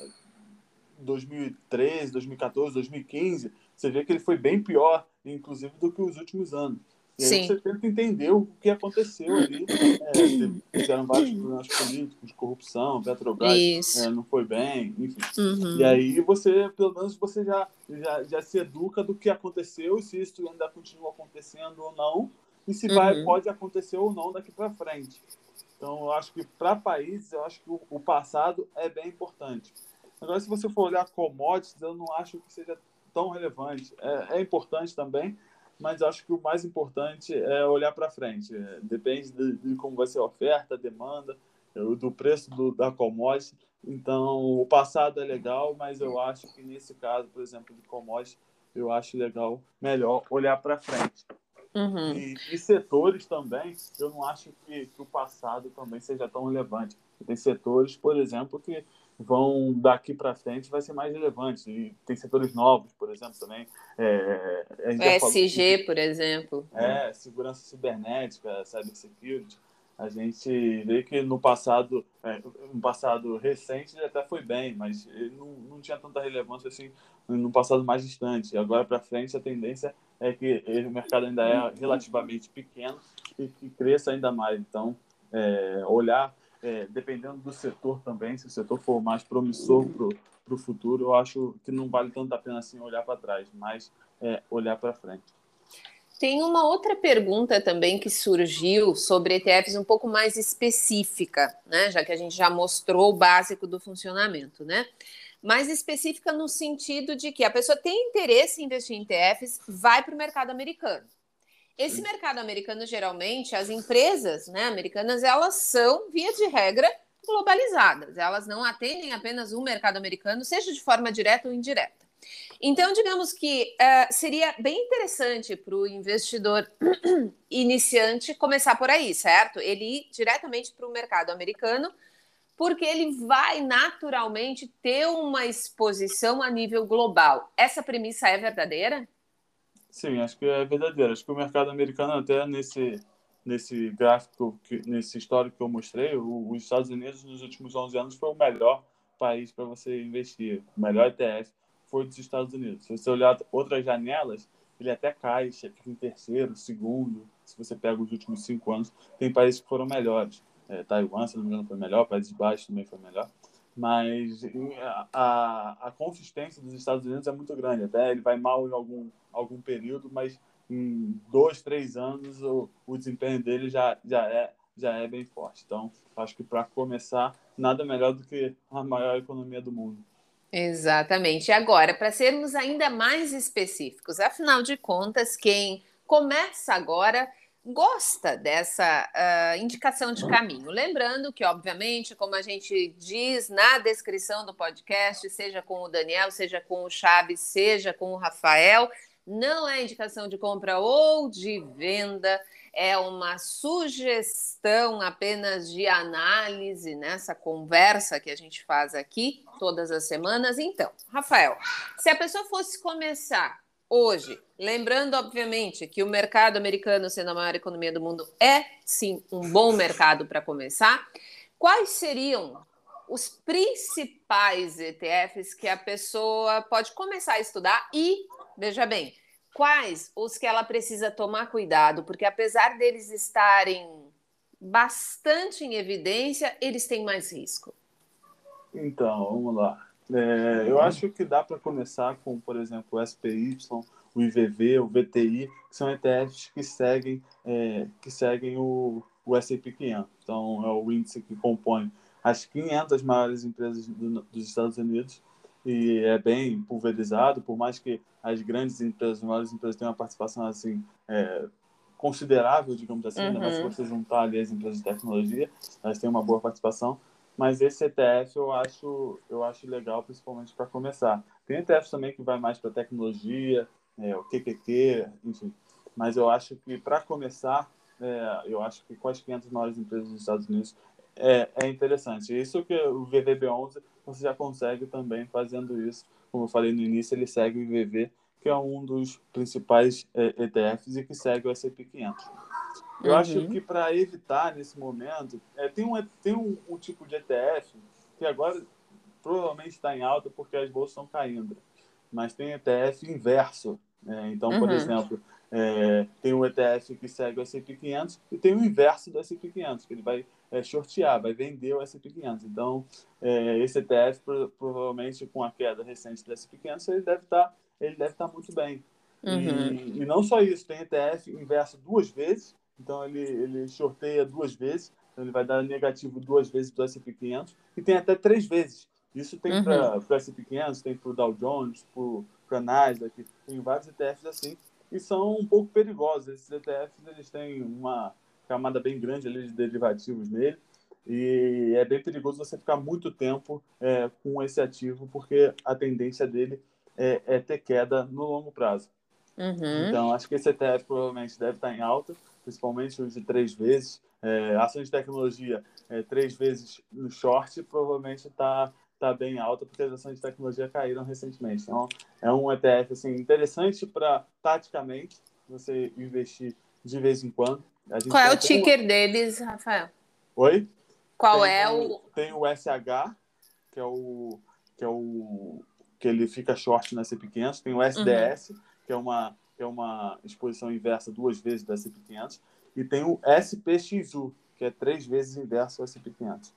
2013, 0.98 2.12
2014, 2.12 2.74
2015, 2.74 3.52
você 3.74 3.90
vê 3.90 4.04
que 4.04 4.12
ele 4.12 4.20
foi 4.20 4.36
bem 4.36 4.62
pior, 4.62 5.06
inclusive, 5.24 5.72
do 5.80 5.92
que 5.92 6.02
os 6.02 6.16
últimos 6.16 6.52
anos. 6.52 6.78
E 7.18 7.24
aí 7.24 7.30
Sim. 7.30 7.46
você 7.48 7.56
tenta 7.56 7.84
entender 7.84 8.30
o 8.30 8.46
que 8.60 8.70
aconteceu 8.70 9.34
ali. 9.34 9.66
É, 9.68 10.78
fizeram 10.78 11.04
vários 11.04 11.30
problemas 11.30 11.66
políticos, 11.66 12.32
corrupção, 12.32 13.02
Petrobras 13.02 13.96
é, 13.96 14.08
não 14.08 14.22
foi 14.22 14.44
bem, 14.44 14.94
enfim. 14.96 15.20
Uhum. 15.36 15.78
E 15.78 15.84
aí 15.84 16.20
você, 16.20 16.68
pelo 16.76 16.94
menos, 16.94 17.16
você 17.16 17.44
já, 17.44 17.66
já, 17.90 18.22
já 18.22 18.40
se 18.40 18.58
educa 18.58 19.02
do 19.02 19.16
que 19.16 19.28
aconteceu, 19.28 19.98
se 19.98 20.20
isso 20.20 20.48
ainda 20.48 20.68
continua 20.68 21.10
acontecendo 21.10 21.82
ou 21.82 21.92
não, 21.96 22.30
e 22.68 22.74
se 22.74 22.86
vai, 22.86 23.18
uhum. 23.18 23.24
pode 23.24 23.48
acontecer 23.48 23.96
ou 23.96 24.12
não 24.12 24.30
daqui 24.30 24.52
para 24.52 24.70
frente. 24.70 25.22
Então, 25.76 26.00
eu 26.00 26.12
acho 26.12 26.32
que 26.34 26.44
para 26.44 26.76
países, 26.76 27.32
eu 27.32 27.42
acho 27.44 27.62
que 27.62 27.70
o, 27.70 27.80
o 27.88 27.98
passado 27.98 28.68
é 28.76 28.90
bem 28.90 29.08
importante. 29.08 29.72
Agora, 30.20 30.38
se 30.38 30.48
você 30.48 30.68
for 30.68 30.88
olhar 30.88 31.08
commodities, 31.08 31.80
eu 31.80 31.94
não 31.94 32.12
acho 32.14 32.38
que 32.40 32.52
seja 32.52 32.76
tão 33.14 33.30
relevante. 33.30 33.94
É, 34.00 34.36
é 34.36 34.40
importante 34.40 34.94
também, 34.94 35.38
mas 35.80 36.02
acho 36.02 36.26
que 36.26 36.32
o 36.32 36.40
mais 36.40 36.64
importante 36.64 37.34
é 37.34 37.64
olhar 37.64 37.92
para 37.92 38.10
frente. 38.10 38.54
É, 38.54 38.80
depende 38.82 39.32
de, 39.32 39.52
de, 39.52 39.74
como 39.76 39.96
vai 39.96 40.06
ser 40.06 40.18
a 40.18 40.24
oferta, 40.24 40.74
a 40.74 40.78
demanda, 40.78 41.36
do 41.74 42.10
preço 42.10 42.50
do, 42.50 42.72
da 42.72 42.90
commodity. 42.90 43.56
Então, 43.86 44.60
o 44.60 44.66
passado 44.66 45.22
é 45.22 45.24
legal, 45.24 45.74
mas 45.78 46.00
eu 46.00 46.20
acho 46.20 46.52
que 46.52 46.62
nesse 46.62 46.92
caso, 46.94 47.28
por 47.28 47.40
exemplo, 47.40 47.74
de 47.74 47.82
commodity, 47.82 48.36
eu 48.74 48.90
acho 48.90 49.16
legal, 49.16 49.62
melhor 49.80 50.24
olhar 50.28 50.56
para 50.56 50.76
frente. 50.76 51.24
Uhum. 51.74 52.12
E, 52.14 52.34
e, 52.52 52.58
setores 52.58 53.26
também, 53.26 53.76
eu 54.00 54.10
não 54.10 54.24
acho 54.24 54.50
que, 54.66 54.86
que 54.86 55.02
o 55.02 55.06
passado 55.06 55.70
também 55.70 56.00
seja 56.00 56.28
tão 56.28 56.46
relevante. 56.46 56.96
Tem 57.26 57.36
setores, 57.36 57.96
por 57.96 58.16
exemplo, 58.16 58.58
que 58.58 58.84
vão 59.18 59.74
daqui 59.74 60.14
para 60.14 60.34
frente 60.34 60.70
vai 60.70 60.80
ser 60.80 60.92
mais 60.92 61.12
relevante. 61.12 61.70
E 61.70 61.94
tem 62.06 62.16
setores 62.16 62.54
novos, 62.54 62.92
por 62.92 63.10
exemplo, 63.10 63.34
também. 63.38 63.66
É, 63.98 64.66
SG, 65.16 65.84
por 65.84 65.98
exemplo. 65.98 66.66
É, 66.72 67.12
segurança 67.12 67.60
cibernética, 67.60 68.64
cybersecurity. 68.64 69.58
A 69.98 70.08
gente 70.08 70.84
vê 70.84 71.02
que 71.02 71.20
no 71.22 71.40
passado, 71.40 72.04
é, 72.22 72.40
no 72.72 72.80
passado 72.80 73.36
recente 73.36 73.96
ele 73.96 74.06
até 74.06 74.22
foi 74.22 74.40
bem, 74.40 74.72
mas 74.72 75.08
não, 75.36 75.46
não 75.68 75.80
tinha 75.80 75.98
tanta 75.98 76.20
relevância 76.20 76.68
assim 76.68 76.92
no 77.26 77.50
passado 77.50 77.82
mais 77.84 78.06
distante. 78.06 78.56
Agora 78.56 78.84
para 78.84 79.00
frente 79.00 79.36
a 79.36 79.40
tendência 79.40 79.92
é 80.20 80.32
que 80.32 80.64
o 80.86 80.90
mercado 80.90 81.26
ainda 81.26 81.46
é 81.46 81.72
relativamente 81.78 82.48
pequeno 82.48 82.98
e 83.38 83.48
que 83.48 83.70
cresça 83.70 84.10
ainda 84.10 84.32
mais. 84.32 84.58
Então, 84.58 84.96
é, 85.32 85.82
olhar 85.86 86.34
é, 86.62 86.86
dependendo 86.88 87.38
do 87.38 87.52
setor 87.52 88.00
também, 88.00 88.36
se 88.36 88.46
o 88.46 88.50
setor 88.50 88.80
for 88.80 89.00
mais 89.00 89.22
promissor 89.22 89.86
para 89.86 90.54
o 90.54 90.58
futuro, 90.58 91.04
eu 91.04 91.14
acho 91.14 91.54
que 91.64 91.70
não 91.70 91.88
vale 91.88 92.10
tanto 92.10 92.32
a 92.34 92.38
pena 92.38 92.58
assim 92.58 92.80
olhar 92.80 93.02
para 93.02 93.16
trás, 93.16 93.48
mas 93.54 93.92
é, 94.20 94.42
olhar 94.50 94.76
para 94.76 94.92
frente. 94.92 95.22
Tem 96.18 96.42
uma 96.42 96.66
outra 96.66 96.96
pergunta 96.96 97.60
também 97.60 97.96
que 97.96 98.10
surgiu 98.10 98.96
sobre 98.96 99.36
ETFs 99.36 99.76
um 99.76 99.84
pouco 99.84 100.08
mais 100.08 100.36
específica, 100.36 101.56
né? 101.64 101.92
Já 101.92 102.04
que 102.04 102.10
a 102.10 102.16
gente 102.16 102.34
já 102.36 102.50
mostrou 102.50 103.10
o 103.10 103.16
básico 103.16 103.68
do 103.68 103.78
funcionamento, 103.78 104.64
né? 104.64 104.84
Mais 105.42 105.68
específica 105.68 106.32
no 106.32 106.48
sentido 106.48 107.14
de 107.14 107.30
que 107.32 107.44
a 107.44 107.50
pessoa 107.50 107.76
tem 107.76 108.08
interesse 108.08 108.60
em 108.60 108.64
investir 108.64 108.96
em 108.96 109.02
ETFs, 109.02 109.60
vai 109.68 110.02
para 110.02 110.14
o 110.14 110.18
mercado 110.18 110.50
americano. 110.50 111.06
Esse 111.76 112.02
mercado 112.02 112.38
americano, 112.38 112.84
geralmente, 112.84 113.54
as 113.54 113.70
empresas 113.70 114.48
né, 114.48 114.64
americanas, 114.64 115.22
elas 115.22 115.54
são, 115.54 116.10
via 116.10 116.32
de 116.32 116.46
regra, 116.46 116.90
globalizadas. 117.24 118.18
Elas 118.18 118.48
não 118.48 118.64
atendem 118.64 119.12
apenas 119.12 119.52
um 119.52 119.62
mercado 119.62 119.96
americano, 119.96 120.44
seja 120.44 120.72
de 120.72 120.80
forma 120.80 121.12
direta 121.12 121.46
ou 121.46 121.54
indireta. 121.54 122.08
Então, 122.60 122.92
digamos 122.92 123.32
que 123.32 123.76
uh, 123.80 124.12
seria 124.12 124.52
bem 124.58 124.76
interessante 124.76 125.54
para 125.54 125.76
o 125.76 125.86
investidor 125.86 126.68
iniciante 127.48 128.34
começar 128.34 128.74
por 128.76 128.90
aí, 128.90 129.14
certo? 129.14 129.60
Ele 129.60 129.98
ir 129.98 130.08
diretamente 130.10 130.72
para 130.72 130.88
o 130.88 130.90
mercado 130.90 131.30
americano, 131.30 131.92
porque 132.58 132.84
ele 132.84 133.12
vai 133.24 133.60
naturalmente 133.60 134.66
ter 134.82 135.06
uma 135.06 135.46
exposição 135.46 136.42
a 136.42 136.50
nível 136.50 136.84
global. 136.84 137.52
Essa 137.56 137.84
premissa 137.84 138.28
é 138.28 138.36
verdadeira? 138.36 139.08
Sim, 139.88 140.20
acho 140.20 140.36
que 140.36 140.44
é 140.44 140.64
verdadeiro. 140.64 141.12
Acho 141.12 141.24
que 141.24 141.30
o 141.30 141.36
mercado 141.36 141.70
americano, 141.70 142.14
até 142.14 142.44
nesse, 142.46 143.00
nesse 143.44 143.90
gráfico, 143.90 144.58
nesse 144.84 145.16
histórico 145.16 145.56
que 145.56 145.62
eu 145.62 145.68
mostrei, 145.68 146.16
os 146.16 146.64
Estados 146.64 146.90
Unidos 146.90 147.22
nos 147.22 147.42
últimos 147.42 147.76
11 147.76 147.96
anos 147.96 148.14
foi 148.16 148.28
o 148.28 148.34
melhor 148.34 148.84
país 149.20 149.52
para 149.52 149.64
você 149.64 150.02
investir. 150.02 150.60
O 150.76 150.80
melhor 150.80 151.06
ETF 151.06 151.52
foi 151.86 152.06
dos 152.06 152.18
Estados 152.18 152.52
Unidos. 152.52 152.84
Se 152.86 152.96
você 152.96 153.08
olhar 153.08 153.38
outras 153.52 153.84
janelas, 153.84 154.48
ele 154.80 154.90
até 154.90 155.12
cai, 155.12 155.52
fica 155.52 155.88
em 155.88 155.94
terceiro, 155.94 156.56
segundo. 156.56 157.24
Se 157.44 157.56
você 157.56 157.76
pega 157.76 158.02
os 158.02 158.10
últimos 158.10 158.44
cinco 158.44 158.72
anos, 158.72 158.92
tem 159.16 159.32
países 159.32 159.60
que 159.60 159.68
foram 159.68 159.86
melhores. 159.86 160.42
É, 160.68 160.82
Taiwan, 160.84 161.26
se 161.26 161.36
não 161.36 161.44
me 161.44 161.48
engano, 161.48 161.66
foi 161.66 161.76
melhor, 161.76 162.04
Países 162.04 162.32
Baixos 162.32 162.66
também 162.66 162.84
foi 162.84 162.98
melhor 162.98 163.28
mas 163.78 164.42
a, 165.12 165.76
a 165.80 165.90
consistência 165.92 166.60
dos 166.60 166.74
Estados 166.74 167.06
Unidos 167.06 167.28
é 167.28 167.32
muito 167.32 167.54
grande. 167.54 167.84
Até 167.84 168.10
ele 168.10 168.20
vai 168.20 168.36
mal 168.36 168.68
em 168.68 168.72
algum, 168.72 169.08
algum 169.32 169.60
período, 169.60 170.10
mas 170.12 170.38
em 170.68 171.18
dois, 171.30 171.62
três 171.62 171.96
anos 171.96 172.42
o, 172.42 172.68
o 172.84 172.98
desempenho 172.98 173.40
dele 173.40 173.70
já, 173.70 173.96
já, 174.04 174.28
é, 174.28 174.52
já 174.76 174.96
é 174.96 175.06
bem 175.06 175.24
forte. 175.24 175.62
Então, 175.64 175.92
acho 176.16 176.34
que 176.34 176.42
para 176.42 176.64
começar, 176.64 177.32
nada 177.56 177.84
melhor 177.84 178.12
do 178.12 178.24
que 178.24 178.52
a 178.68 178.82
maior 178.82 179.16
economia 179.16 179.62
do 179.62 179.70
mundo. 179.70 180.04
Exatamente. 180.50 181.52
Agora, 181.52 181.94
para 181.94 182.10
sermos 182.10 182.56
ainda 182.56 182.90
mais 182.90 183.32
específicos, 183.32 184.18
afinal 184.18 184.60
de 184.60 184.76
contas, 184.76 185.36
quem 185.36 185.84
começa 186.04 186.74
agora 186.74 187.30
gosta 187.68 188.36
dessa 188.36 189.08
uh, 189.14 189.62
indicação 189.62 190.12
de 190.12 190.26
caminho. 190.26 190.70
Lembrando 190.70 191.32
que, 191.32 191.44
obviamente, 191.44 192.14
como 192.14 192.34
a 192.34 192.40
gente 192.40 192.94
diz 192.98 193.48
na 193.50 193.78
descrição 193.78 194.46
do 194.46 194.54
podcast, 194.54 195.28
seja 195.28 195.60
com 195.60 195.82
o 195.82 195.88
Daniel, 195.88 196.30
seja 196.30 196.60
com 196.60 196.84
o 196.84 196.90
Chaves, 196.90 197.40
seja 197.40 197.92
com 197.92 198.12
o 198.12 198.16
Rafael, 198.16 198.90
não 199.26 199.68
é 199.68 199.82
indicação 199.82 200.26
de 200.26 200.38
compra 200.38 200.78
ou 200.78 201.28
de 201.28 201.60
venda, 201.76 202.40
é 202.72 202.96
uma 202.96 203.36
sugestão 203.36 205.02
apenas 205.02 205.70
de 205.70 205.86
análise 205.86 206.94
nessa 206.94 207.34
conversa 207.34 208.18
que 208.18 208.30
a 208.30 208.36
gente 208.36 208.64
faz 208.64 208.94
aqui 208.94 209.44
todas 209.58 209.90
as 209.90 210.04
semanas. 210.08 210.58
Então, 210.58 210.90
Rafael, 211.12 211.58
se 211.98 212.08
a 212.08 212.16
pessoa 212.16 212.44
fosse 212.46 212.80
começar 212.80 213.60
hoje, 213.88 214.40
lembrando, 214.58 215.14
obviamente, 215.14 215.86
que 215.86 216.02
o 216.02 216.06
mercado 216.06 216.56
americano, 216.56 217.08
sendo 217.08 217.30
a 217.30 217.34
maior 217.34 217.54
economia 217.54 217.92
do 217.92 218.00
mundo, 218.00 218.28
é 218.40 218.64
sim 218.84 219.22
um 219.32 219.50
bom 219.50 219.72
mercado 219.72 220.26
para 220.26 220.40
começar, 220.40 221.06
quais 221.58 221.90
seriam 221.90 222.66
os 223.08 223.28
principais 223.28 224.78
ETFs 224.78 225.54
que 225.54 225.66
a 225.66 225.76
pessoa 225.76 226.60
pode 226.62 226.92
começar 226.92 227.34
a 227.34 227.40
estudar 227.40 227.88
e, 227.92 228.26
veja 228.56 228.84
bem, 228.84 229.14
quais 229.54 230.12
os 230.14 230.36
que 230.36 230.46
ela 230.46 230.62
precisa 230.62 231.10
tomar 231.10 231.50
cuidado, 231.50 232.04
porque 232.04 232.24
apesar 232.24 232.76
deles 232.78 233.10
estarem 233.10 234.06
bastante 234.60 235.64
em 235.64 235.74
evidência, 235.74 236.56
eles 236.60 236.86
têm 236.86 237.04
mais 237.04 237.32
risco. 237.32 237.74
Então, 238.74 239.24
vamos 239.24 239.54
lá. 239.54 239.87
É, 240.12 240.64
eu 240.66 240.80
acho 240.80 241.08
que 241.10 241.24
dá 241.24 241.42
para 241.42 241.58
começar 241.58 242.16
com, 242.24 242.40
por 242.40 242.56
exemplo, 242.56 242.98
o 242.98 243.06
SPY, 243.06 243.58
o 244.14 244.22
IVV, 244.22 244.78
o 244.78 244.86
VTI, 244.86 245.48
que 245.68 245.76
são 245.76 245.90
ETFs 245.90 246.50
que 246.54 246.62
seguem, 246.62 247.22
é, 247.44 247.86
que 248.00 248.10
seguem 248.10 248.56
o, 248.56 249.02
o 249.24 249.36
S&P 249.36 249.72
500. 249.72 250.10
Então, 250.22 250.62
é 250.64 250.70
o 250.70 250.90
índice 250.90 251.20
que 251.20 251.36
compõe 251.36 251.92
as 252.22 252.44
500 252.46 253.02
maiores 253.02 253.44
empresas 253.44 253.86
do, 253.86 254.22
dos 254.22 254.48
Estados 254.48 254.78
Unidos 254.78 255.22
e 255.64 255.98
é 255.98 256.18
bem 256.18 256.62
pulverizado, 256.62 257.42
por 257.42 257.56
mais 257.56 257.78
que 257.78 258.00
as 258.22 258.40
grandes 258.42 258.80
empresas, 258.80 259.18
as 259.18 259.24
maiores 259.24 259.52
empresas 259.52 259.76
tenham 259.76 259.90
uma 259.90 259.96
participação 259.96 260.46
assim 260.46 260.82
é, 261.06 261.46
considerável, 261.96 262.74
digamos 262.74 263.04
assim, 263.04 263.26
uhum. 263.26 263.38
né? 263.38 263.50
se 263.50 263.62
você 263.62 263.84
juntar 263.84 264.22
ali 264.22 264.40
as 264.40 264.50
empresas 264.50 264.78
de 264.78 264.84
tecnologia, 264.84 265.50
elas 265.82 265.98
têm 265.98 266.08
uma 266.08 266.22
boa 266.22 266.40
participação, 266.40 266.98
mas 267.38 267.60
esse 267.60 267.84
ETF 267.84 268.34
eu 268.34 268.50
acho, 268.50 269.20
eu 269.30 269.44
acho 269.44 269.70
legal, 269.70 270.02
principalmente 270.02 270.52
para 270.52 270.66
começar. 270.66 271.22
Tem 271.46 271.58
ETFs 271.58 271.88
também 271.88 272.12
que 272.12 272.20
vai 272.20 272.38
mais 272.38 272.58
para 272.58 272.68
tecnologia, 272.68 273.68
é, 273.96 274.16
o 274.16 274.24
QQQ, 274.24 275.06
enfim. 275.24 275.54
Mas 275.96 276.16
eu 276.16 276.28
acho 276.28 276.56
que, 276.56 276.76
para 276.76 277.00
começar, 277.00 277.70
é, 278.00 278.42
eu 278.46 278.60
acho 278.60 278.84
que 278.86 278.96
com 278.96 279.08
as 279.08 279.20
500 279.20 279.50
maiores 279.50 279.78
empresas 279.78 280.10
dos 280.10 280.20
Estados 280.20 280.48
Unidos 280.48 280.76
é, 281.14 281.48
é 281.62 281.68
interessante. 281.68 282.36
Isso 282.36 282.64
que 282.64 282.74
o 282.74 283.06
VVB11 283.06 283.80
você 284.04 284.22
já 284.24 284.34
consegue 284.34 284.86
também 284.86 285.24
fazendo 285.26 285.80
isso. 285.80 286.04
Como 286.32 286.44
eu 286.44 286.48
falei 286.48 286.72
no 286.72 286.80
início, 286.80 287.14
ele 287.14 287.26
segue 287.26 287.58
o 287.58 287.62
IVV, 287.62 288.10
que 288.40 288.48
é 288.48 288.56
um 288.56 288.84
dos 288.84 289.20
principais 289.32 290.08
é, 290.12 290.34
ETFs 290.42 290.96
e 290.96 291.04
que 291.04 291.14
segue 291.14 291.46
o 291.46 291.50
S&P 291.52 291.84
500. 291.84 292.24
Eu 293.02 293.12
uhum. 293.12 293.18
acho 293.18 293.48
que 293.48 293.60
para 293.60 293.94
evitar 293.94 294.54
nesse 294.54 294.78
momento, 294.78 295.40
é, 295.56 295.68
tem, 295.68 295.84
um, 295.84 296.06
tem 296.22 296.34
um, 296.34 296.56
um, 296.68 296.76
tipo 296.76 297.06
de 297.06 297.14
ETF 297.14 297.76
que 298.18 298.26
agora 298.26 298.60
provavelmente 299.22 299.70
está 299.70 299.96
em 299.96 300.02
alta 300.02 300.28
porque 300.28 300.56
as 300.56 300.68
bolsas 300.68 300.90
estão 300.90 301.06
caindo, 301.06 301.56
mas 302.12 302.34
tem 302.34 302.52
ETF 302.52 303.08
inverso. 303.08 303.78
Né? 304.02 304.32
Então, 304.32 304.50
por 304.58 304.68
uhum. 304.68 304.74
exemplo, 304.74 305.20
é, 305.50 306.06
tem 306.20 306.34
um 306.34 306.44
ETF 306.44 306.96
que 306.96 307.08
segue 307.08 307.38
o 307.38 307.42
S&P 307.42 307.76
500 307.76 308.20
e 308.32 308.38
tem 308.38 308.54
o 308.54 308.64
inverso 308.64 309.10
do 309.10 309.18
S&P 309.18 309.48
500, 309.48 309.86
que 309.86 309.94
ele 309.94 310.02
vai 310.02 310.26
é, 310.50 310.62
shortear, 310.62 311.20
vai 311.20 311.32
vender 311.32 311.74
o 311.74 311.80
S&P 311.80 312.10
500. 312.10 312.44
Então, 312.44 312.84
é, 313.22 313.58
esse 313.58 313.78
ETF, 313.78 314.20
provavelmente 314.58 315.26
com 315.26 315.44
a 315.44 315.50
queda 315.50 315.84
recente 315.84 316.24
do 316.24 316.32
S&P 316.32 316.58
500, 316.58 316.88
ele 316.88 317.00
deve 317.02 317.22
estar 317.22 317.44
tá, 317.44 317.54
ele 317.80 317.96
deve 317.96 318.10
estar 318.10 318.26
tá 318.26 318.32
muito 318.32 318.52
bem. 318.52 318.82
Uhum. 319.22 319.40
E, 319.40 320.02
e, 320.02 320.06
não 320.06 320.22
só 320.22 320.40
isso, 320.40 320.66
tem 320.66 320.80
ETF 320.80 321.30
inverso 321.30 321.76
duas 321.78 322.08
vezes 322.08 322.54
então 322.80 323.04
ele, 323.04 323.20
ele 323.20 323.68
shorteia 323.68 324.24
duas 324.24 324.54
vezes, 324.54 324.92
então 325.12 325.24
ele 325.24 325.32
vai 325.32 325.44
dar 325.44 325.62
negativo 325.62 326.20
duas 326.20 326.48
vezes 326.48 326.70
para 326.70 326.82
o 326.82 326.84
S&P 326.84 327.12
500 327.12 327.56
e 327.76 327.82
tem 327.82 327.96
até 327.96 328.14
três 328.14 328.46
vezes. 328.46 328.88
Isso 329.14 329.36
tem 329.38 329.52
uhum. 329.52 329.64
para 329.64 329.98
o 329.98 330.14
S&P 330.14 330.44
500, 330.44 330.82
tem 330.82 330.96
para 330.96 331.10
o 331.10 331.14
Dow 331.14 331.32
Jones, 331.32 331.84
para 332.46 332.58
a 332.58 332.60
Nasdaq, 332.60 333.26
tem 333.46 333.60
vários 333.60 333.88
ETFs 333.88 334.26
assim 334.26 334.56
e 334.90 334.98
são 334.98 335.36
um 335.38 335.46
pouco 335.46 335.70
perigosos. 335.70 336.28
Esses 336.28 336.50
ETFs 336.50 337.06
eles 337.06 337.30
têm 337.30 337.62
uma 337.62 338.14
camada 338.46 338.80
bem 338.80 338.98
grande 338.98 339.28
ali 339.28 339.46
de 339.46 339.52
derivativos 339.52 340.30
nele 340.30 340.56
e 341.06 341.74
é 341.76 341.84
bem 341.84 342.02
perigoso 342.02 342.38
você 342.38 342.56
ficar 342.56 342.76
muito 342.76 343.10
tempo 343.10 343.62
é, 343.80 344.10
com 344.22 344.42
esse 344.42 344.60
ativo 344.60 345.08
porque 345.10 345.52
a 345.64 345.74
tendência 345.74 346.26
dele 346.26 346.60
é, 346.96 347.20
é 347.26 347.38
ter 347.38 347.58
queda 347.58 348.04
no 348.04 348.22
longo 348.22 348.50
prazo. 348.50 348.88
Uhum. 349.36 349.88
Então, 349.88 350.12
acho 350.12 350.28
que 350.28 350.34
esse 350.34 350.48
ETF 350.48 350.84
provavelmente 350.84 351.38
deve 351.38 351.58
estar 351.58 351.72
em 351.72 351.80
alta 351.80 352.14
principalmente 352.48 353.02
os 353.02 353.12
de 353.12 353.20
três 353.20 353.52
vezes. 353.52 354.00
É, 354.22 354.56
ações 354.56 354.86
de 354.86 354.90
tecnologia, 354.90 355.62
é, 355.88 356.02
três 356.02 356.34
vezes 356.34 356.80
no 356.90 357.10
short, 357.10 357.62
provavelmente 357.62 358.26
está 358.26 358.72
tá 358.98 359.14
bem 359.14 359.38
alta, 359.38 359.64
porque 359.64 359.82
as 359.82 359.92
ações 359.92 360.16
de 360.16 360.22
tecnologia 360.22 360.68
caíram 360.68 361.04
recentemente. 361.04 361.62
Então, 361.62 361.88
é 362.20 362.32
um 362.32 362.50
ETF 362.50 362.94
assim, 362.94 363.14
interessante 363.14 363.86
para, 363.86 364.24
taticamente, 364.42 365.18
você 365.48 365.92
investir 365.96 366.56
de 366.84 366.98
vez 366.98 367.22
em 367.22 367.30
quando. 367.30 367.62
Qual 368.10 368.22
é 368.22 368.32
o 368.32 368.36
ticker 368.36 368.80
uma... 368.80 368.88
deles, 368.88 369.38
Rafael? 369.38 369.88
Oi? 370.34 370.66
Qual 371.16 371.42
tem 371.42 371.52
é 371.52 371.68
o... 371.68 371.98
Tem 372.14 372.32
o 372.32 372.42
SH, 372.46 373.14
que 373.70 373.78
é 373.78 373.84
o... 373.84 374.40
Que 374.76 374.84
é 374.84 374.88
o 374.88 375.60
que 375.98 376.06
ele 376.06 376.28
fica 376.28 376.56
short 376.56 376.94
na 376.94 377.02
CP500. 377.02 377.62
Tem 377.62 377.74
o 377.74 377.82
SDS, 377.82 378.50
uhum. 378.50 378.56
que 378.86 378.92
é 378.92 378.96
uma 378.96 379.36
que 379.58 379.62
é 379.64 379.66
uma 379.66 380.16
exposição 380.22 380.70
inversa 380.70 381.10
duas 381.10 381.40
vezes 381.40 381.64
do 381.64 381.72
S&P 381.72 381.98
500, 382.06 382.40
e 382.76 382.84
tem 382.84 383.02
o 383.02 383.18
SPXU, 383.24 384.32
que 384.56 384.64
é 384.64 384.70
três 384.70 385.04
vezes 385.04 385.36
inverso 385.36 385.78
do 385.78 385.84
S&P 385.84 386.10
500. 386.10 386.54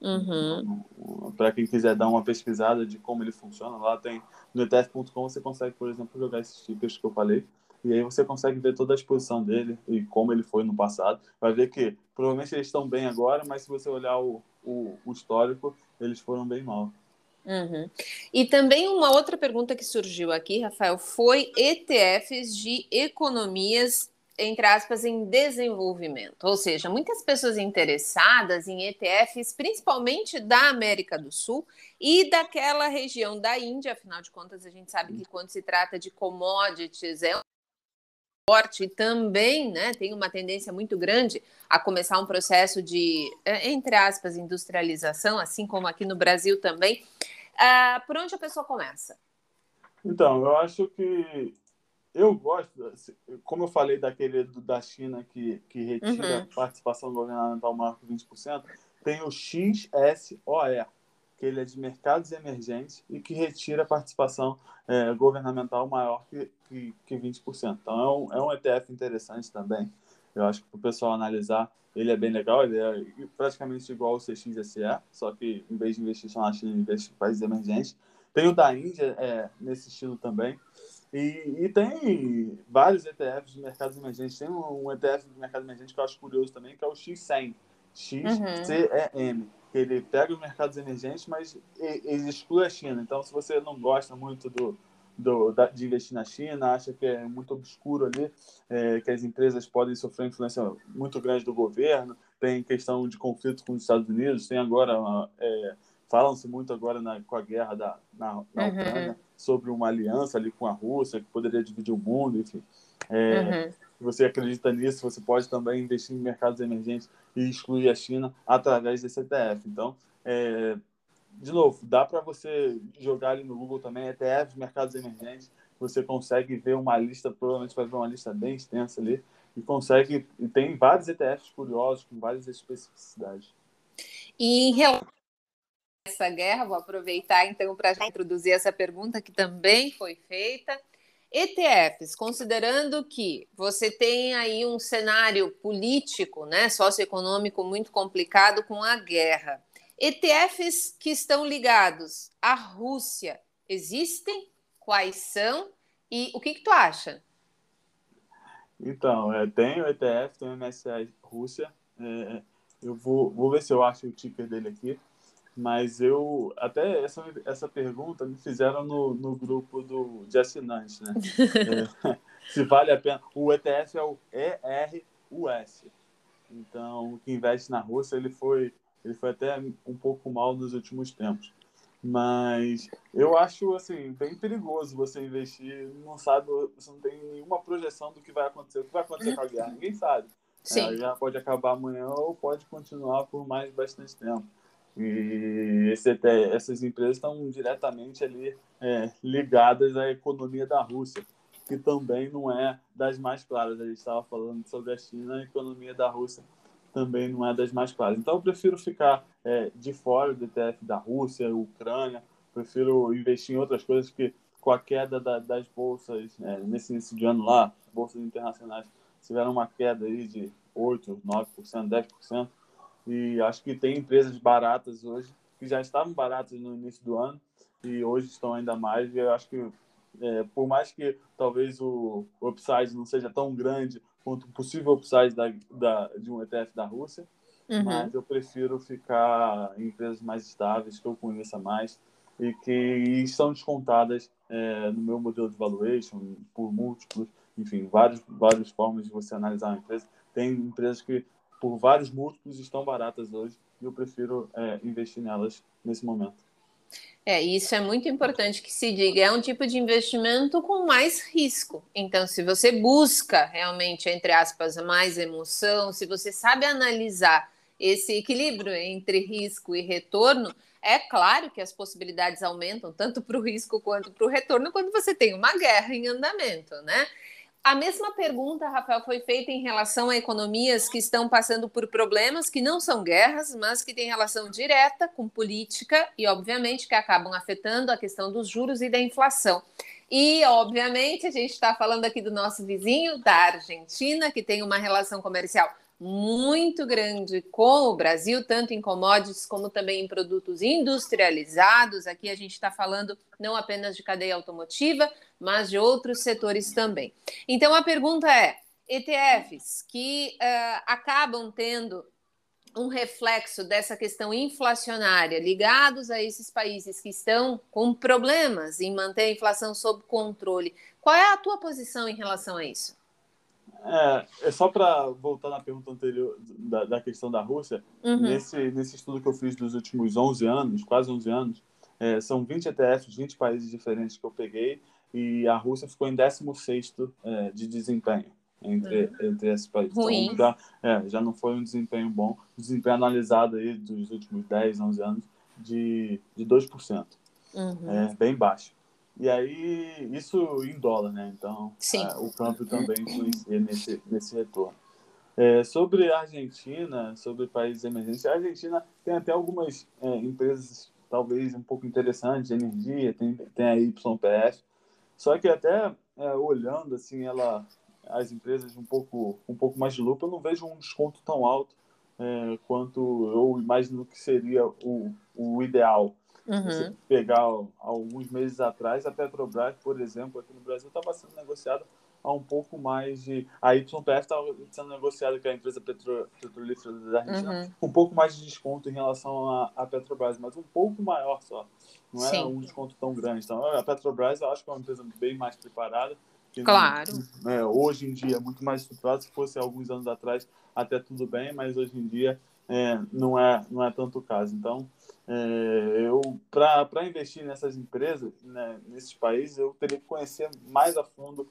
Uhum. 0.00 0.60
Então, 0.60 1.32
Para 1.36 1.52
quem 1.52 1.66
quiser 1.66 1.94
dar 1.94 2.08
uma 2.08 2.24
pesquisada 2.24 2.86
de 2.86 2.98
como 2.98 3.22
ele 3.22 3.32
funciona, 3.32 3.76
lá 3.76 3.98
tem 3.98 4.22
no 4.54 4.62
ETF.com 4.62 5.28
você 5.28 5.42
consegue, 5.42 5.74
por 5.74 5.90
exemplo, 5.90 6.18
jogar 6.18 6.40
esses 6.40 6.56
stickers 6.62 6.96
que 6.96 7.04
eu 7.04 7.10
falei, 7.10 7.44
e 7.84 7.92
aí 7.92 8.02
você 8.02 8.24
consegue 8.24 8.58
ver 8.58 8.74
toda 8.74 8.94
a 8.94 8.96
exposição 8.96 9.44
dele 9.44 9.78
e 9.86 10.02
como 10.04 10.32
ele 10.32 10.42
foi 10.42 10.64
no 10.64 10.74
passado. 10.74 11.20
Vai 11.38 11.52
ver 11.52 11.68
que 11.68 11.96
provavelmente 12.14 12.54
eles 12.54 12.68
estão 12.68 12.88
bem 12.88 13.04
agora, 13.04 13.44
mas 13.46 13.62
se 13.62 13.68
você 13.68 13.90
olhar 13.90 14.18
o, 14.18 14.42
o, 14.64 14.96
o 15.04 15.12
histórico, 15.12 15.76
eles 16.00 16.18
foram 16.18 16.46
bem 16.46 16.62
mal. 16.62 16.90
Uhum. 17.48 17.88
E 18.30 18.44
também 18.44 18.86
uma 18.88 19.10
outra 19.10 19.38
pergunta 19.38 19.74
que 19.74 19.82
surgiu 19.82 20.30
aqui, 20.30 20.60
Rafael, 20.60 20.98
foi 20.98 21.50
ETFs 21.56 22.54
de 22.54 22.86
economias, 22.90 24.10
entre 24.38 24.66
aspas, 24.66 25.02
em 25.02 25.24
desenvolvimento. 25.24 26.44
Ou 26.44 26.58
seja, 26.58 26.90
muitas 26.90 27.22
pessoas 27.22 27.56
interessadas 27.56 28.68
em 28.68 28.86
ETFs, 28.86 29.54
principalmente 29.54 30.38
da 30.38 30.68
América 30.68 31.18
do 31.18 31.32
Sul 31.32 31.66
e 31.98 32.28
daquela 32.28 32.86
região 32.86 33.40
da 33.40 33.58
Índia, 33.58 33.92
afinal 33.92 34.20
de 34.20 34.30
contas, 34.30 34.66
a 34.66 34.70
gente 34.70 34.90
sabe 34.90 35.14
que 35.14 35.24
quando 35.24 35.48
se 35.48 35.62
trata 35.62 35.98
de 35.98 36.10
commodities, 36.10 37.22
é 37.22 37.32
forte 38.46 38.84
e 38.84 38.88
também 38.88 39.70
né, 39.70 39.92
tem 39.92 40.14
uma 40.14 40.30
tendência 40.30 40.72
muito 40.72 40.96
grande 40.96 41.42
a 41.68 41.78
começar 41.78 42.18
um 42.18 42.24
processo 42.24 42.82
de, 42.82 43.30
é, 43.44 43.68
entre 43.70 43.94
aspas, 43.94 44.36
industrialização, 44.36 45.38
assim 45.38 45.66
como 45.66 45.86
aqui 45.86 46.06
no 46.06 46.16
Brasil 46.16 46.58
também. 46.60 47.04
Uh, 47.58 48.06
por 48.06 48.16
onde 48.16 48.34
a 48.34 48.38
pessoa 48.38 48.64
começa? 48.64 49.18
Então, 50.04 50.44
eu 50.44 50.56
acho 50.56 50.86
que 50.88 51.54
eu 52.14 52.34
gosto, 52.34 52.92
como 53.44 53.64
eu 53.64 53.68
falei 53.68 53.98
daquele 53.98 54.44
da 54.44 54.80
China 54.80 55.24
que, 55.24 55.62
que 55.68 55.82
retira 55.84 56.40
uhum. 56.40 56.46
participação 56.46 57.12
governamental 57.12 57.74
maior 57.74 57.98
que 57.98 58.06
20%, 58.06 58.64
tem 59.04 59.22
o 59.22 59.30
XSOE, 59.30 60.84
que 61.36 61.46
ele 61.46 61.60
é 61.60 61.64
de 61.64 61.78
mercados 61.78 62.32
emergentes 62.32 63.04
e 63.08 63.20
que 63.20 63.34
retira 63.34 63.84
participação 63.84 64.58
é, 64.88 65.14
governamental 65.14 65.86
maior 65.88 66.24
que, 66.28 66.50
que, 66.68 66.94
que 67.06 67.16
20%. 67.16 67.78
Então, 67.80 68.00
é 68.00 68.12
um, 68.12 68.32
é 68.32 68.42
um 68.42 68.52
ETF 68.52 68.92
interessante 68.92 69.50
também. 69.52 69.92
Eu 70.38 70.46
acho 70.46 70.62
que 70.62 70.68
para 70.68 70.78
o 70.78 70.80
pessoal 70.80 71.12
analisar, 71.12 71.70
ele 71.94 72.10
é 72.10 72.16
bem 72.16 72.30
legal, 72.30 72.64
ele 72.64 72.78
é 72.78 73.04
praticamente 73.36 73.90
igual 73.90 74.14
ao 74.14 74.18
CXSE, 74.18 74.80
só 75.10 75.32
que 75.32 75.64
em 75.70 75.76
vez 75.76 75.96
de 75.96 76.02
investir 76.02 76.30
só 76.30 76.40
na 76.42 76.52
China, 76.52 76.72
investe 76.72 77.10
em 77.12 77.14
países 77.14 77.42
emergentes. 77.42 77.96
Tem 78.32 78.46
o 78.46 78.54
da 78.54 78.72
Índia 78.72 79.16
é, 79.18 79.50
nesse 79.60 79.88
estilo 79.88 80.16
também. 80.16 80.58
E, 81.12 81.56
e, 81.58 81.68
tem 81.70 82.58
vários 82.68 83.04
ETFs 83.06 83.52
de 83.52 83.60
mercados 83.60 83.96
emergentes. 83.96 84.38
Tem 84.38 84.48
um, 84.48 84.84
um, 84.84 84.92
ETF 84.92 85.26
de 85.26 85.38
mercado 85.40 85.64
emergente 85.64 85.94
que 85.94 85.98
eu 85.98 86.04
acho 86.04 86.20
curioso 86.20 86.52
também, 86.52 86.76
que 86.76 86.84
é 86.84 86.86
o 86.86 86.92
X100, 86.92 87.54
XCEM. 87.94 88.24
Uhum. 89.14 89.46
Ele 89.74 90.00
pega 90.02 90.32
os 90.32 90.38
mercados 90.38 90.76
emergentes, 90.76 91.26
mas 91.26 91.58
ele 91.78 92.28
exclui 92.28 92.64
a 92.64 92.70
China. 92.70 93.00
Então, 93.02 93.22
se 93.22 93.32
você 93.32 93.60
não 93.60 93.78
gosta 93.78 94.14
muito 94.14 94.48
do, 94.50 94.78
do, 95.18 95.50
da, 95.50 95.66
de 95.66 95.84
investir 95.84 96.14
na 96.14 96.24
China, 96.24 96.72
acha 96.72 96.92
que 96.92 97.04
é 97.04 97.24
muito 97.26 97.52
obscuro 97.52 98.06
ali, 98.06 98.30
é, 98.70 99.00
que 99.00 99.10
as 99.10 99.24
empresas 99.24 99.66
podem 99.66 99.94
sofrer 99.96 100.28
influência 100.28 100.62
muito 100.88 101.20
grande 101.20 101.44
do 101.44 101.52
governo, 101.52 102.16
tem 102.38 102.62
questão 102.62 103.08
de 103.08 103.18
conflito 103.18 103.64
com 103.64 103.72
os 103.72 103.82
Estados 103.82 104.08
Unidos, 104.08 104.46
tem 104.46 104.58
agora, 104.58 105.28
é, 105.40 105.74
falam-se 106.08 106.46
muito 106.46 106.72
agora 106.72 107.02
na, 107.02 107.20
com 107.20 107.34
a 107.34 107.42
guerra 107.42 107.74
da, 107.74 107.98
na, 108.16 108.44
na 108.54 108.64
uhum. 108.64 108.68
Ucrânia 108.68 109.16
sobre 109.36 109.70
uma 109.70 109.88
aliança 109.88 110.38
ali 110.38 110.52
com 110.52 110.66
a 110.66 110.72
Rússia, 110.72 111.20
que 111.20 111.26
poderia 111.26 111.62
dividir 111.62 111.92
o 111.92 111.98
mundo, 111.98 112.38
enfim. 112.38 112.62
É, 113.10 113.40
uhum. 113.40 113.72
Se 113.72 114.04
você 114.04 114.24
acredita 114.24 114.72
nisso, 114.72 115.08
você 115.08 115.20
pode 115.20 115.48
também 115.48 115.82
investir 115.82 116.14
em 116.14 116.20
mercados 116.20 116.60
emergentes 116.60 117.10
e 117.34 117.48
excluir 117.48 117.88
a 117.88 117.94
China 117.94 118.32
através 118.46 119.02
desse 119.02 119.18
ETF. 119.18 119.62
Então, 119.66 119.96
é, 120.24 120.76
de 121.40 121.52
novo, 121.52 121.78
dá 121.82 122.04
para 122.04 122.20
você 122.20 122.80
jogar 122.98 123.30
ali 123.30 123.44
no 123.44 123.56
Google 123.56 123.78
também, 123.78 124.08
ETFs, 124.08 124.54
mercados 124.54 124.94
emergentes, 124.94 125.50
você 125.78 126.02
consegue 126.02 126.56
ver 126.56 126.74
uma 126.74 126.98
lista, 126.98 127.30
provavelmente 127.30 127.74
vai 127.74 127.86
ver 127.86 127.96
uma 127.96 128.06
lista 128.06 128.34
bem 128.34 128.54
extensa 128.54 129.00
ali, 129.00 129.22
e 129.56 129.62
consegue, 129.62 130.26
e 130.38 130.48
tem 130.48 130.76
vários 130.76 131.08
ETFs 131.08 131.50
curiosos, 131.50 132.04
com 132.04 132.18
várias 132.18 132.46
especificidades. 132.46 133.52
E 134.38 134.68
em 134.68 134.74
relação 134.74 135.08
essa 136.08 136.28
guerra. 136.30 136.64
Vou 136.64 136.76
aproveitar 136.76 137.46
então 137.46 137.76
para 137.76 137.92
introduzir 138.06 138.52
essa 138.52 138.72
pergunta 138.72 139.20
que 139.20 139.30
também 139.30 139.92
foi 139.92 140.16
feita. 140.26 140.78
ETFs, 141.30 142.16
considerando 142.16 143.04
que 143.04 143.46
você 143.54 143.90
tem 143.90 144.34
aí 144.34 144.64
um 144.64 144.78
cenário 144.78 145.50
político, 145.62 146.46
né, 146.46 146.70
socioeconômico 146.70 147.62
muito 147.62 147.92
complicado 147.92 148.64
com 148.64 148.82
a 148.82 148.96
guerra. 148.96 149.62
ETFs 150.00 150.96
que 150.98 151.10
estão 151.10 151.44
ligados 151.44 152.30
à 152.40 152.54
Rússia 152.54 153.40
existem? 153.68 154.48
Quais 154.78 155.16
são? 155.16 155.70
E 156.10 156.30
o 156.34 156.40
que, 156.40 156.54
que 156.54 156.62
tu 156.62 156.70
acha? 156.70 157.22
Então, 158.80 159.32
é, 159.32 159.46
tem 159.46 159.82
o 159.82 159.88
ETF, 159.88 160.38
tem 160.38 160.48
o 160.48 160.56
MSCI 160.56 161.12
Rússia. 161.22 161.72
É, 162.00 162.42
eu 162.82 162.94
vou, 162.94 163.30
vou 163.30 163.50
ver 163.50 163.62
se 163.62 163.72
eu 163.72 163.82
acho 163.82 164.06
o 164.06 164.12
ticker 164.12 164.46
dele 164.46 164.68
aqui. 164.68 164.98
Mas 165.56 166.00
eu, 166.00 166.54
até 166.56 167.02
essa, 167.02 167.24
essa 167.44 167.68
pergunta 167.68 168.24
me 168.24 168.36
fizeram 168.36 168.84
no, 168.84 169.12
no 169.12 169.34
grupo 169.34 169.82
do, 169.82 170.24
de 170.28 170.38
assinantes, 170.38 171.00
né? 171.00 171.12
é, 172.06 172.18
se 172.48 172.62
vale 172.62 172.92
a 172.92 173.00
pena. 173.00 173.20
O 173.34 173.52
ETF 173.52 173.98
é 173.98 174.02
o 174.02 174.16
ERUS. 174.32 175.84
Então, 176.48 177.14
o 177.14 177.18
que 177.18 177.32
investe 177.32 177.72
na 177.72 177.80
Rússia, 177.80 178.14
ele 178.14 178.30
foi, 178.30 178.72
ele 179.04 179.14
foi 179.14 179.30
até 179.30 179.58
um 179.86 179.96
pouco 179.96 180.30
mal 180.30 180.54
nos 180.54 180.74
últimos 180.74 181.10
tempos. 181.10 181.52
Mas 182.02 182.88
eu 183.12 183.36
acho 183.36 183.74
assim 183.74 184.12
bem 184.12 184.34
perigoso 184.36 184.96
você 184.96 185.20
investir, 185.20 185.88
não 186.04 186.16
sabe, 186.16 186.46
você 186.76 186.90
não 186.90 187.00
tem 187.00 187.18
nenhuma 187.24 187.58
projeção 187.58 188.12
do 188.12 188.20
que 188.20 188.30
vai 188.30 188.46
acontecer. 188.46 188.78
O 188.78 188.84
que 188.84 188.92
vai 188.92 189.02
acontecer 189.02 189.34
com 189.34 189.42
a 189.42 189.46
guerra? 189.46 189.72
Ninguém 189.72 189.94
sabe. 189.94 190.28
Sim. 190.62 190.80
É, 190.80 190.96
já 190.96 191.16
pode 191.16 191.36
acabar 191.36 191.72
amanhã 191.72 192.06
ou 192.06 192.34
pode 192.34 192.66
continuar 192.66 193.26
por 193.26 193.46
mais 193.46 193.72
bastante 193.72 194.14
tempo. 194.14 194.44
E 194.96 195.90
esse, 195.92 196.18
essas 196.52 196.82
empresas 196.82 197.16
estão 197.16 197.48
diretamente 197.50 198.24
ali 198.24 198.56
é, 198.80 199.10
ligadas 199.22 199.96
à 199.96 200.10
economia 200.10 200.66
da 200.66 200.82
Rússia, 200.82 201.24
que 201.66 201.76
também 201.76 202.30
não 202.30 202.50
é 202.50 202.78
das 202.94 203.18
mais 203.18 203.44
claras. 203.44 203.80
A 203.80 203.86
gente 203.86 203.98
estava 203.98 204.22
falando 204.24 204.66
sobre 204.66 204.92
a 204.92 204.98
China, 204.98 205.36
a 205.36 205.42
economia 205.42 205.94
da 205.94 206.08
Rússia 206.08 206.44
também 206.92 207.28
não 207.28 207.46
é 207.46 207.54
das 207.54 207.72
mais 207.72 207.92
claras. 207.92 208.18
Então, 208.18 208.34
eu 208.34 208.42
prefiro 208.42 208.76
ficar 208.76 209.24
é, 209.44 209.70
de 209.74 209.92
fora 209.92 210.34
do 210.34 210.44
ETF 210.44 210.84
da 210.84 210.96
Rússia, 210.96 211.54
Ucrânia, 211.54 212.22
prefiro 212.52 213.14
investir 213.14 213.54
em 213.54 213.58
outras 213.58 213.84
coisas 213.84 214.10
que, 214.10 214.34
com 214.60 214.70
a 214.70 214.78
queda 214.78 215.20
da, 215.20 215.38
das 215.38 215.66
bolsas, 215.68 216.36
é, 216.40 216.58
nesse 216.60 216.92
início 216.92 217.16
de 217.16 217.24
ano 217.24 217.44
lá, 217.44 217.72
bolsas 217.92 218.20
internacionais 218.20 218.86
tiveram 219.22 219.52
uma 219.52 219.66
queda 219.66 220.06
aí 220.06 220.26
de 220.26 220.50
8%, 220.76 221.18
9%, 221.26 222.06
10%, 222.26 222.48
e 223.06 223.40
acho 223.40 223.62
que 223.62 223.74
tem 223.74 223.98
empresas 223.98 224.36
baratas 224.38 225.04
hoje, 225.04 225.34
que 225.58 225.66
já 225.66 225.80
estavam 225.80 226.12
baratas 226.12 226.58
no 226.58 226.74
início 226.74 227.04
do 227.04 227.18
ano, 227.18 227.40
e 227.82 228.04
hoje 228.04 228.28
estão 228.28 228.54
ainda 228.54 228.76
mais, 228.76 229.14
e 229.14 229.18
eu 229.18 229.32
acho 229.32 229.48
que, 229.48 229.70
é, 230.20 230.44
por 230.54 230.66
mais 230.66 230.92
que 230.92 231.16
talvez 231.36 231.80
o 231.80 232.24
upside 232.40 232.94
não 232.94 233.04
seja 233.04 233.30
tão 233.30 233.54
grande 233.54 234.00
quanto 234.28 234.46
possível 234.48 234.92
upside 234.92 235.34
da, 235.34 235.52
da, 235.70 236.10
de 236.18 236.30
um 236.30 236.42
ETF 236.42 236.70
da 236.74 236.84
Rússia, 236.84 237.26
uhum. 237.66 237.82
mas 237.82 238.12
eu 238.12 238.22
prefiro 238.22 238.78
ficar 238.78 239.72
em 239.78 239.86
empresas 239.86 240.20
mais 240.20 240.46
estáveis, 240.46 240.98
que 240.98 241.06
eu 241.06 241.16
conheça 241.16 241.58
mais 241.58 241.98
e 242.38 242.52
que 242.52 242.72
estão 243.24 243.52
descontadas 243.54 244.30
é, 244.50 244.90
no 244.90 245.00
meu 245.00 245.18
modelo 245.18 245.48
de 245.48 245.56
valuation 245.56 246.36
por 246.54 246.70
múltiplos, 246.70 247.26
enfim, 247.56 247.88
várias, 247.90 248.22
várias 248.28 248.70
formas 248.70 249.04
de 249.04 249.10
você 249.10 249.34
analisar 249.34 249.68
uma 249.68 249.78
empresa. 249.78 250.06
Tem 250.34 250.50
empresas 250.52 251.00
que, 251.00 251.24
por 251.58 251.78
vários 251.78 252.10
múltiplos, 252.10 252.58
estão 252.60 252.84
baratas 252.84 253.32
hoje 253.32 253.58
e 253.80 253.86
eu 253.86 253.92
prefiro 253.92 254.50
é, 254.54 254.78
investir 254.84 255.22
nelas 255.22 255.64
nesse 255.82 256.04
momento. 256.04 256.44
É, 257.24 257.42
isso 257.42 257.74
é 257.74 257.80
muito 257.80 258.08
importante 258.08 258.62
que 258.62 258.72
se 258.72 258.90
diga. 258.90 259.20
É 259.20 259.30
um 259.30 259.40
tipo 259.40 259.66
de 259.66 259.76
investimento 259.76 260.62
com 260.62 260.86
mais 260.86 261.20
risco. 261.20 261.84
Então, 261.94 262.26
se 262.26 262.42
você 262.42 262.72
busca 262.72 263.44
realmente, 263.44 264.08
entre 264.08 264.32
aspas, 264.32 264.76
mais 264.76 265.18
emoção, 265.18 265.92
se 265.92 266.06
você 266.06 266.32
sabe 266.32 266.64
analisar 266.64 267.52
esse 267.78 268.14
equilíbrio 268.14 268.72
entre 268.72 269.20
risco 269.20 269.76
e 269.76 269.82
retorno, 269.82 270.54
é 270.80 270.98
claro 270.98 271.50
que 271.50 271.60
as 271.60 271.70
possibilidades 271.70 272.42
aumentam 272.42 272.92
tanto 272.92 273.20
para 273.20 273.38
o 273.38 273.42
risco 273.42 273.78
quanto 273.78 274.10
para 274.10 274.26
o 274.26 274.30
retorno 274.30 274.72
quando 274.72 274.90
você 274.90 275.14
tem 275.14 275.34
uma 275.34 275.52
guerra 275.58 275.94
em 275.94 276.08
andamento, 276.08 276.74
né? 276.82 277.06
A 277.68 277.74
mesma 277.74 278.12
pergunta, 278.12 278.66
Rafael, 278.66 279.04
foi 279.04 279.20
feita 279.20 279.50
em 279.50 279.60
relação 279.60 280.08
a 280.08 280.16
economias 280.16 280.88
que 280.88 280.96
estão 280.96 281.28
passando 281.28 281.68
por 281.68 281.86
problemas 281.86 282.48
que 282.48 282.62
não 282.62 282.80
são 282.80 283.04
guerras, 283.04 283.54
mas 283.54 283.84
que 283.84 283.92
têm 283.92 284.08
relação 284.08 284.50
direta 284.50 285.06
com 285.06 285.28
política 285.28 286.08
e, 286.16 286.26
obviamente, 286.26 286.88
que 286.88 286.94
acabam 286.94 287.30
afetando 287.34 287.92
a 287.92 287.96
questão 287.98 288.32
dos 288.32 288.48
juros 288.48 288.80
e 288.80 288.88
da 288.88 288.98
inflação. 288.98 289.62
E, 290.10 290.42
obviamente, 290.46 291.26
a 291.26 291.30
gente 291.30 291.50
está 291.50 291.74
falando 291.74 292.06
aqui 292.06 292.22
do 292.22 292.30
nosso 292.30 292.64
vizinho, 292.64 293.18
da 293.18 293.34
Argentina, 293.34 294.32
que 294.32 294.42
tem 294.42 294.62
uma 294.62 294.78
relação 294.78 295.20
comercial 295.20 295.70
muito 296.00 296.86
grande 296.86 297.42
com 297.42 297.88
o 297.88 297.96
Brasil, 297.96 298.44
tanto 298.46 298.72
em 298.72 298.80
commodities 298.80 299.46
como 299.46 299.68
também 299.68 300.04
em 300.04 300.08
produtos 300.08 300.62
industrializados. 300.62 302.06
Aqui 302.06 302.30
a 302.30 302.36
gente 302.36 302.52
está 302.52 302.70
falando 302.70 303.18
não 303.38 303.56
apenas 303.56 303.96
de 303.96 304.02
cadeia 304.02 304.34
automotiva, 304.34 305.10
mas 305.40 305.70
de 305.70 305.78
outros 305.78 306.20
setores 306.20 306.72
também. 306.72 307.12
Então 307.48 307.74
a 307.74 307.82
pergunta 307.82 308.30
é: 308.30 308.58
ETFs 308.88 309.82
que 309.82 310.36
uh, 310.40 310.82
acabam 310.86 311.50
tendo 311.50 312.04
um 312.76 312.88
reflexo 312.88 313.64
dessa 313.64 313.96
questão 313.96 314.32
inflacionária 314.32 315.40
ligados 315.40 316.10
a 316.10 316.22
esses 316.22 316.50
países 316.50 317.00
que 317.00 317.08
estão 317.08 317.60
com 317.70 317.92
problemas 317.92 318.80
em 318.80 318.94
manter 318.94 319.22
a 319.22 319.30
inflação 319.32 319.74
sob 319.74 320.02
controle. 320.04 320.74
Qual 321.00 321.14
é 321.14 321.32
a 321.32 321.36
tua 321.36 321.58
posição 321.58 322.08
em 322.08 322.14
relação 322.14 322.56
a 322.56 322.64
isso? 322.64 322.97
É, 323.84 324.26
é 324.42 324.50
só 324.50 324.68
para 324.68 325.08
voltar 325.10 325.50
na 325.50 325.60
pergunta 325.60 325.90
anterior 325.90 326.36
da, 326.40 326.84
da 326.84 327.00
questão 327.00 327.30
da 327.30 327.40
Rússia, 327.40 327.82
uhum. 328.02 328.20
nesse, 328.20 328.70
nesse 328.70 328.96
estudo 328.96 329.20
que 329.20 329.28
eu 329.28 329.32
fiz 329.32 329.54
dos 329.54 329.74
últimos 329.74 330.16
11 330.16 330.46
anos, 330.46 330.84
quase 330.84 331.10
11 331.10 331.30
anos, 331.30 331.62
é, 332.00 332.20
são 332.20 332.44
20 332.44 332.66
ETFs, 332.66 333.14
20 333.14 333.36
países 333.36 333.70
diferentes 333.70 334.16
que 334.16 334.24
eu 334.24 334.30
peguei, 334.30 334.80
e 335.12 335.46
a 335.48 335.56
Rússia 335.56 335.88
ficou 335.88 336.06
em 336.08 336.14
16 336.14 336.94
é, 337.24 337.50
de 337.52 337.66
desempenho 337.66 338.26
entre, 338.62 339.06
uhum. 339.06 339.30
entre 339.30 339.52
esses 339.52 339.66
países. 339.66 339.94
Ruim. 339.94 340.26
Então, 340.26 340.36
já, 340.36 340.56
é, 340.82 341.08
já 341.08 341.20
não 341.20 341.32
foi 341.32 341.54
um 341.54 341.62
desempenho 341.62 342.10
bom, 342.10 342.36
desempenho 342.56 342.96
analisado 342.96 343.56
aí 343.56 343.74
dos 343.74 344.10
últimos 344.10 344.44
10, 344.46 344.80
11 344.80 345.02
anos, 345.02 345.24
de, 345.56 346.20
de 346.36 346.44
2%. 346.44 347.06
Uhum. 347.54 347.90
É 347.90 348.14
bem 348.14 348.34
baixo. 348.34 348.72
E 349.18 349.28
aí, 349.28 350.08
isso 350.12 350.64
em 350.64 350.78
dólar, 350.78 351.12
né? 351.12 351.32
Então, 351.36 351.72
é, 351.94 352.16
o 352.18 352.32
câmbio 352.32 352.64
também 352.66 353.02
influencia 353.02 353.58
nesse, 353.60 354.02
nesse 354.06 354.34
retorno. 354.34 354.76
É, 355.36 355.62
sobre 355.62 356.10
a 356.10 356.20
Argentina, 356.20 357.14
sobre 357.16 357.46
países 357.46 357.84
emergentes, 357.84 358.26
a 358.26 358.32
Argentina 358.32 358.84
tem 359.04 359.14
até 359.14 359.32
algumas 359.32 359.86
é, 360.00 360.16
empresas, 360.16 360.90
talvez 361.08 361.54
um 361.54 361.62
pouco 361.62 361.86
interessantes, 361.86 362.48
de 362.48 362.54
energia, 362.54 363.14
tem, 363.14 363.34
tem 363.54 363.66
a 363.66 363.74
YPF, 363.74 364.62
só 365.16 365.38
que 365.38 365.48
até 365.48 365.94
é, 366.16 366.34
olhando 366.34 366.94
assim, 366.94 367.24
ela, 367.24 367.64
as 368.08 368.32
empresas 368.32 368.76
um 368.76 368.84
pouco, 368.84 369.38
um 369.48 369.54
pouco 369.54 369.78
mais 369.78 369.94
de 369.94 370.02
lupa, 370.02 370.26
eu 370.26 370.30
não 370.30 370.40
vejo 370.40 370.66
um 370.66 370.76
desconto 370.76 371.20
tão 371.24 371.46
alto 371.46 371.74
é, 372.18 372.58
quanto 372.66 373.00
eu 373.32 373.62
imagino 373.62 374.04
que 374.04 374.18
seria 374.18 374.66
o, 374.66 375.14
o 375.36 375.62
ideal. 375.62 376.14
Uhum. 376.48 376.62
Você 376.62 376.92
pegar 377.06 377.42
alguns 377.78 378.30
meses 378.30 378.58
atrás, 378.58 379.04
a 379.04 379.12
Petrobras, 379.12 379.76
por 379.82 380.00
exemplo, 380.00 380.40
aqui 380.40 380.52
no 380.54 380.60
Brasil, 380.60 380.88
estava 380.88 381.12
sendo 381.12 381.36
negociada 381.36 381.84
a 382.24 382.32
um 382.32 382.42
pouco 382.42 382.78
mais 382.78 383.22
de. 383.22 383.46
A 383.60 383.72
YPF 383.72 384.20
estava 384.20 384.54
sendo 384.70 384.88
negociada, 384.88 385.38
que 385.38 385.46
é 385.46 385.52
a 385.52 385.54
empresa 385.54 385.80
petro, 385.80 386.26
petrolífera 386.40 386.94
da 386.94 387.20
Argentina, 387.20 387.52
uhum. 387.52 387.88
um 387.88 387.92
pouco 387.92 388.14
mais 388.14 388.36
de 388.36 388.46
desconto 388.46 388.88
em 388.88 388.92
relação 388.92 389.70
à, 389.76 389.86
Petrobras, 389.86 390.38
mas 390.38 390.56
um 390.56 390.62
pouco 390.62 391.02
maior 391.02 391.40
só. 391.42 391.66
Não 392.12 392.24
é 392.24 392.44
um 392.44 392.60
desconto 392.60 392.94
tão 392.98 393.12
grande. 393.12 393.44
Então, 393.44 393.64
a 393.64 393.82
Petrobras 393.82 394.40
eu 394.40 394.50
acho 394.50 394.64
que 394.64 394.70
é 394.70 394.72
uma 394.72 394.80
empresa 394.80 395.04
bem 395.20 395.36
mais 395.36 395.54
preparada. 395.56 396.16
claro. 396.64 397.12
é, 397.46 397.64
hoje 397.64 398.06
em 398.06 398.14
dia, 398.14 398.40
muito 398.40 398.64
mais 398.64 398.82
estruturada. 398.82 399.20
Se 399.20 399.30
fosse 399.30 399.58
alguns 399.58 399.90
anos 399.90 400.06
atrás, 400.06 400.48
até 400.74 400.98
tudo 400.98 401.26
bem, 401.26 401.52
mas 401.52 401.76
hoje 401.76 401.96
em 401.96 402.06
dia 402.06 402.40
é, 402.68 403.00
não, 403.12 403.38
é, 403.38 403.64
não 403.70 403.84
é 403.84 403.90
tanto 403.90 404.18
o 404.18 404.22
caso. 404.22 404.54
Então, 404.54 404.88
é, 405.28 406.06
eu 406.06 406.40
para 406.50 407.06
investir 407.06 407.44
nessas 407.44 407.76
empresas, 407.76 408.32
né, 408.42 408.80
nesses 408.88 409.12
países, 409.12 409.58
eu 409.58 409.76
teria 409.78 409.98
que 409.98 410.06
conhecer 410.06 410.48
mais 410.68 410.96
a 410.96 411.04
fundo 411.04 411.46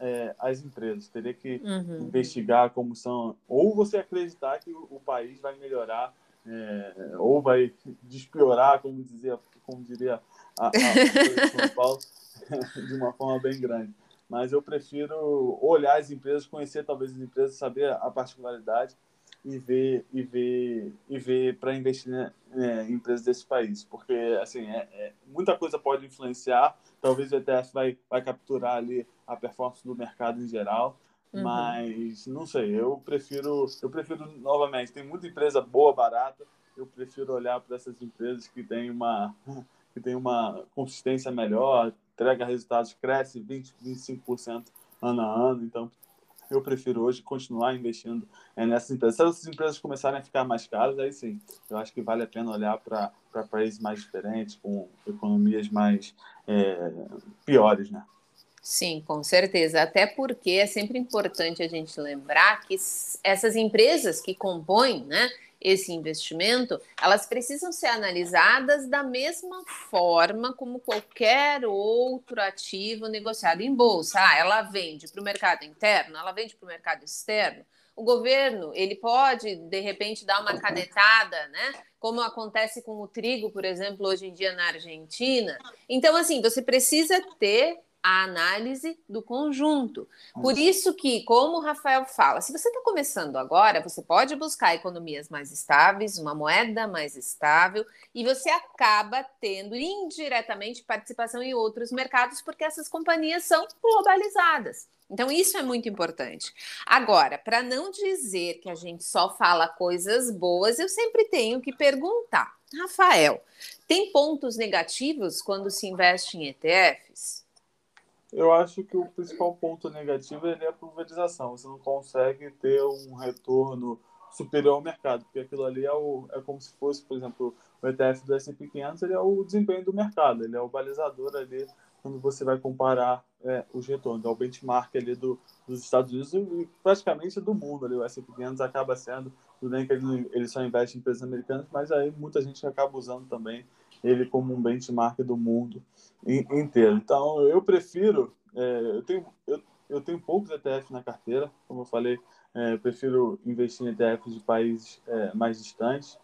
é, 0.00 0.34
as 0.40 0.60
empresas, 0.60 1.06
teria 1.06 1.32
que 1.32 1.60
uhum. 1.64 2.06
investigar 2.08 2.70
como 2.70 2.96
são, 2.96 3.36
ou 3.46 3.72
você 3.76 3.98
acreditar 3.98 4.58
que 4.58 4.72
o, 4.72 4.88
o 4.90 5.00
país 5.00 5.40
vai 5.40 5.56
melhorar, 5.56 6.12
é, 6.44 7.14
ou 7.16 7.40
vai 7.40 7.72
despiorar, 8.02 8.80
como 8.82 9.02
dizia, 9.04 9.38
como 9.64 9.84
diria 9.84 10.20
a, 10.58 10.66
a, 10.66 10.68
a 10.68 11.48
São 11.48 11.74
Paulo, 11.76 11.98
de 12.88 12.94
uma 12.94 13.12
forma 13.12 13.40
bem 13.40 13.60
grande. 13.60 13.94
Mas 14.28 14.50
eu 14.50 14.60
prefiro 14.60 15.56
olhar 15.62 16.00
as 16.00 16.10
empresas, 16.10 16.44
conhecer 16.44 16.84
talvez 16.84 17.12
as 17.12 17.20
empresas, 17.20 17.54
saber 17.54 17.92
a 17.92 18.10
particularidade 18.10 18.96
e 19.46 19.58
ver 19.58 20.04
e 20.12 20.22
ver 20.22 20.92
e 21.08 21.18
ver 21.18 21.56
para 21.58 21.74
investir 21.74 22.10
né, 22.10 22.32
em 22.88 22.94
empresas 22.94 23.24
desse 23.24 23.46
país, 23.46 23.84
porque 23.84 24.12
assim 24.42 24.66
é, 24.66 24.88
é, 24.92 25.12
muita 25.28 25.56
coisa 25.56 25.78
pode 25.78 26.04
influenciar. 26.04 26.76
Talvez 27.00 27.30
o 27.30 27.36
ETF 27.36 27.72
vai 27.72 27.96
vai 28.10 28.20
capturar 28.22 28.76
ali 28.76 29.06
a 29.24 29.36
performance 29.36 29.86
do 29.86 29.94
mercado 29.94 30.42
em 30.42 30.48
geral, 30.48 30.98
uhum. 31.32 31.44
mas 31.44 32.26
não 32.26 32.44
sei. 32.44 32.78
Eu 32.78 33.00
prefiro 33.04 33.66
eu 33.80 33.88
prefiro 33.88 34.26
novamente. 34.40 34.92
Tem 34.92 35.06
muita 35.06 35.28
empresa 35.28 35.60
boa 35.60 35.94
barata. 35.94 36.44
Eu 36.76 36.86
prefiro 36.86 37.32
olhar 37.32 37.60
para 37.60 37.76
essas 37.76 38.02
empresas 38.02 38.48
que 38.48 38.64
têm 38.64 38.90
uma 38.90 39.32
que 39.94 40.00
tem 40.00 40.14
uma 40.14 40.62
consistência 40.74 41.30
melhor, 41.30 41.90
entrega 42.12 42.44
resultados, 42.44 42.92
cresce 43.00 43.40
20, 43.40 43.74
25% 43.82 44.66
ano 45.00 45.20
a 45.22 45.50
ano. 45.50 45.64
Então, 45.64 45.90
eu 46.50 46.62
prefiro 46.62 47.02
hoje 47.02 47.22
continuar 47.22 47.74
investindo 47.74 48.28
é, 48.56 48.64
nessas 48.66 48.90
empresas. 48.90 49.16
Se 49.16 49.22
essas 49.22 49.46
empresas 49.46 49.78
começarem 49.78 50.18
a 50.18 50.22
ficar 50.22 50.44
mais 50.44 50.66
caras, 50.66 50.98
aí 50.98 51.12
sim, 51.12 51.40
eu 51.68 51.76
acho 51.76 51.92
que 51.92 52.02
vale 52.02 52.22
a 52.22 52.26
pena 52.26 52.50
olhar 52.50 52.78
para 52.78 53.12
países 53.50 53.78
mais 53.78 54.00
diferentes, 54.00 54.56
com 54.56 54.88
economias 55.06 55.68
mais 55.68 56.14
é, 56.46 56.90
piores, 57.44 57.90
né? 57.90 58.02
Sim, 58.62 59.02
com 59.06 59.22
certeza. 59.22 59.82
Até 59.82 60.08
porque 60.08 60.50
é 60.50 60.66
sempre 60.66 60.98
importante 60.98 61.62
a 61.62 61.68
gente 61.68 62.00
lembrar 62.00 62.62
que 62.66 62.74
essas 63.22 63.54
empresas 63.54 64.20
que 64.20 64.34
compõem, 64.34 65.04
né, 65.04 65.30
esse 65.60 65.92
investimento, 65.92 66.80
elas 67.00 67.26
precisam 67.26 67.72
ser 67.72 67.86
analisadas 67.86 68.88
da 68.88 69.02
mesma 69.02 69.64
forma 69.66 70.52
como 70.52 70.78
qualquer 70.78 71.64
outro 71.64 72.40
ativo 72.40 73.08
negociado 73.08 73.60
em 73.60 73.74
bolsa. 73.74 74.20
Ah, 74.20 74.38
ela 74.38 74.62
vende 74.62 75.08
para 75.08 75.20
o 75.20 75.24
mercado 75.24 75.64
interno, 75.64 76.16
ela 76.16 76.32
vende 76.32 76.54
para 76.54 76.64
o 76.64 76.68
mercado 76.68 77.04
externo. 77.04 77.64
O 77.96 78.04
governo, 78.04 78.72
ele 78.74 78.94
pode, 78.94 79.56
de 79.56 79.80
repente, 79.80 80.26
dar 80.26 80.42
uma 80.42 80.60
canetada, 80.60 81.48
né? 81.48 81.72
Como 81.98 82.20
acontece 82.20 82.82
com 82.82 83.00
o 83.00 83.08
trigo, 83.08 83.50
por 83.50 83.64
exemplo, 83.64 84.06
hoje 84.06 84.26
em 84.26 84.34
dia 84.34 84.52
na 84.52 84.66
Argentina. 84.66 85.58
Então, 85.88 86.14
assim, 86.14 86.42
você 86.42 86.60
precisa 86.60 87.18
ter 87.38 87.78
a 88.02 88.24
análise 88.24 88.98
do 89.08 89.20
conjunto. 89.20 90.08
Por 90.34 90.56
isso 90.56 90.94
que, 90.94 91.24
como 91.24 91.58
o 91.58 91.60
Rafael 91.60 92.04
fala, 92.04 92.40
se 92.40 92.52
você 92.52 92.68
está 92.68 92.80
começando 92.82 93.36
agora, 93.36 93.82
você 93.82 94.00
pode 94.00 94.36
buscar 94.36 94.74
economias 94.74 95.28
mais 95.28 95.50
estáveis, 95.50 96.18
uma 96.18 96.34
moeda 96.34 96.86
mais 96.86 97.16
estável, 97.16 97.84
e 98.14 98.24
você 98.24 98.48
acaba 98.48 99.24
tendo 99.40 99.74
indiretamente 99.74 100.84
participação 100.84 101.42
em 101.42 101.54
outros 101.54 101.90
mercados, 101.90 102.40
porque 102.40 102.64
essas 102.64 102.88
companhias 102.88 103.44
são 103.44 103.66
globalizadas. 103.82 104.88
Então, 105.10 105.30
isso 105.30 105.56
é 105.56 105.62
muito 105.62 105.88
importante. 105.88 106.52
Agora, 106.84 107.38
para 107.38 107.62
não 107.62 107.90
dizer 107.90 108.54
que 108.54 108.68
a 108.68 108.74
gente 108.74 109.04
só 109.04 109.36
fala 109.36 109.68
coisas 109.68 110.30
boas, 110.30 110.78
eu 110.78 110.88
sempre 110.88 111.24
tenho 111.26 111.60
que 111.60 111.72
perguntar, 111.72 112.56
Rafael, 112.80 113.42
tem 113.86 114.10
pontos 114.10 114.56
negativos 114.56 115.40
quando 115.40 115.70
se 115.70 115.86
investe 115.86 116.36
em 116.36 116.48
ETFs? 116.48 117.45
Eu 118.36 118.52
acho 118.52 118.84
que 118.84 118.94
o 118.94 119.06
principal 119.06 119.54
ponto 119.54 119.88
negativo 119.88 120.46
é 120.46 120.66
a 120.66 120.72
pulverização. 120.72 121.56
Você 121.56 121.66
não 121.66 121.78
consegue 121.78 122.50
ter 122.50 122.82
um 122.82 123.14
retorno 123.14 123.98
superior 124.30 124.74
ao 124.74 124.82
mercado, 124.82 125.24
porque 125.24 125.38
aquilo 125.38 125.64
ali 125.64 125.86
é, 125.86 125.92
o, 125.92 126.28
é 126.30 126.42
como 126.42 126.60
se 126.60 126.74
fosse, 126.74 127.02
por 127.02 127.16
exemplo, 127.16 127.56
o 127.80 127.88
ETF 127.88 128.26
do 128.26 128.34
S&P 128.34 128.68
500, 128.68 129.02
ele 129.04 129.14
é 129.14 129.18
o 129.18 129.42
desempenho 129.42 129.82
do 129.82 129.94
mercado, 129.94 130.44
ele 130.44 130.54
é 130.54 130.60
o 130.60 130.68
balizador 130.68 131.34
ali 131.34 131.66
quando 132.02 132.20
você 132.20 132.44
vai 132.44 132.58
comparar 132.58 133.24
é, 133.42 133.64
os 133.72 133.86
retornos, 133.86 134.26
é 134.26 134.28
o 134.28 134.34
benchmark 134.34 134.94
ali 134.94 135.14
do, 135.14 135.40
dos 135.66 135.82
Estados 135.82 136.12
Unidos 136.12 136.34
e 136.34 136.68
praticamente 136.82 137.40
do 137.40 137.54
mundo 137.54 137.86
ali, 137.86 137.94
o 137.94 138.04
S&P 138.04 138.30
500 138.34 138.60
acaba 138.60 138.94
sendo, 138.94 139.32
tudo 139.58 139.70
bem 139.70 139.86
que 139.86 139.94
ele, 139.94 140.28
ele 140.32 140.46
só 140.46 140.62
investe 140.62 140.98
em 140.98 141.00
empresas 141.00 141.22
americanas, 141.22 141.66
mas 141.72 141.90
aí 141.90 142.12
muita 142.18 142.42
gente 142.42 142.66
acaba 142.66 142.98
usando 142.98 143.26
também 143.26 143.64
ele 144.02 144.26
como 144.26 144.54
um 144.54 144.62
benchmark 144.62 145.18
do 145.18 145.36
mundo 145.36 145.82
inteiro. 146.26 146.96
Então, 146.96 147.40
eu 147.42 147.62
prefiro, 147.62 148.34
é, 148.54 148.80
eu, 148.94 149.02
tenho, 149.02 149.26
eu, 149.46 149.62
eu 149.88 150.00
tenho 150.00 150.20
poucos 150.20 150.50
ETFs 150.50 150.90
na 150.90 151.02
carteira, 151.02 151.50
como 151.68 151.82
eu 151.82 151.84
falei, 151.84 152.18
é, 152.54 152.72
eu 152.72 152.78
prefiro 152.78 153.38
investir 153.44 153.86
em 153.86 153.90
ETFs 153.90 154.32
de 154.32 154.40
países 154.40 155.00
é, 155.06 155.34
mais 155.34 155.62
distantes. 155.62 156.18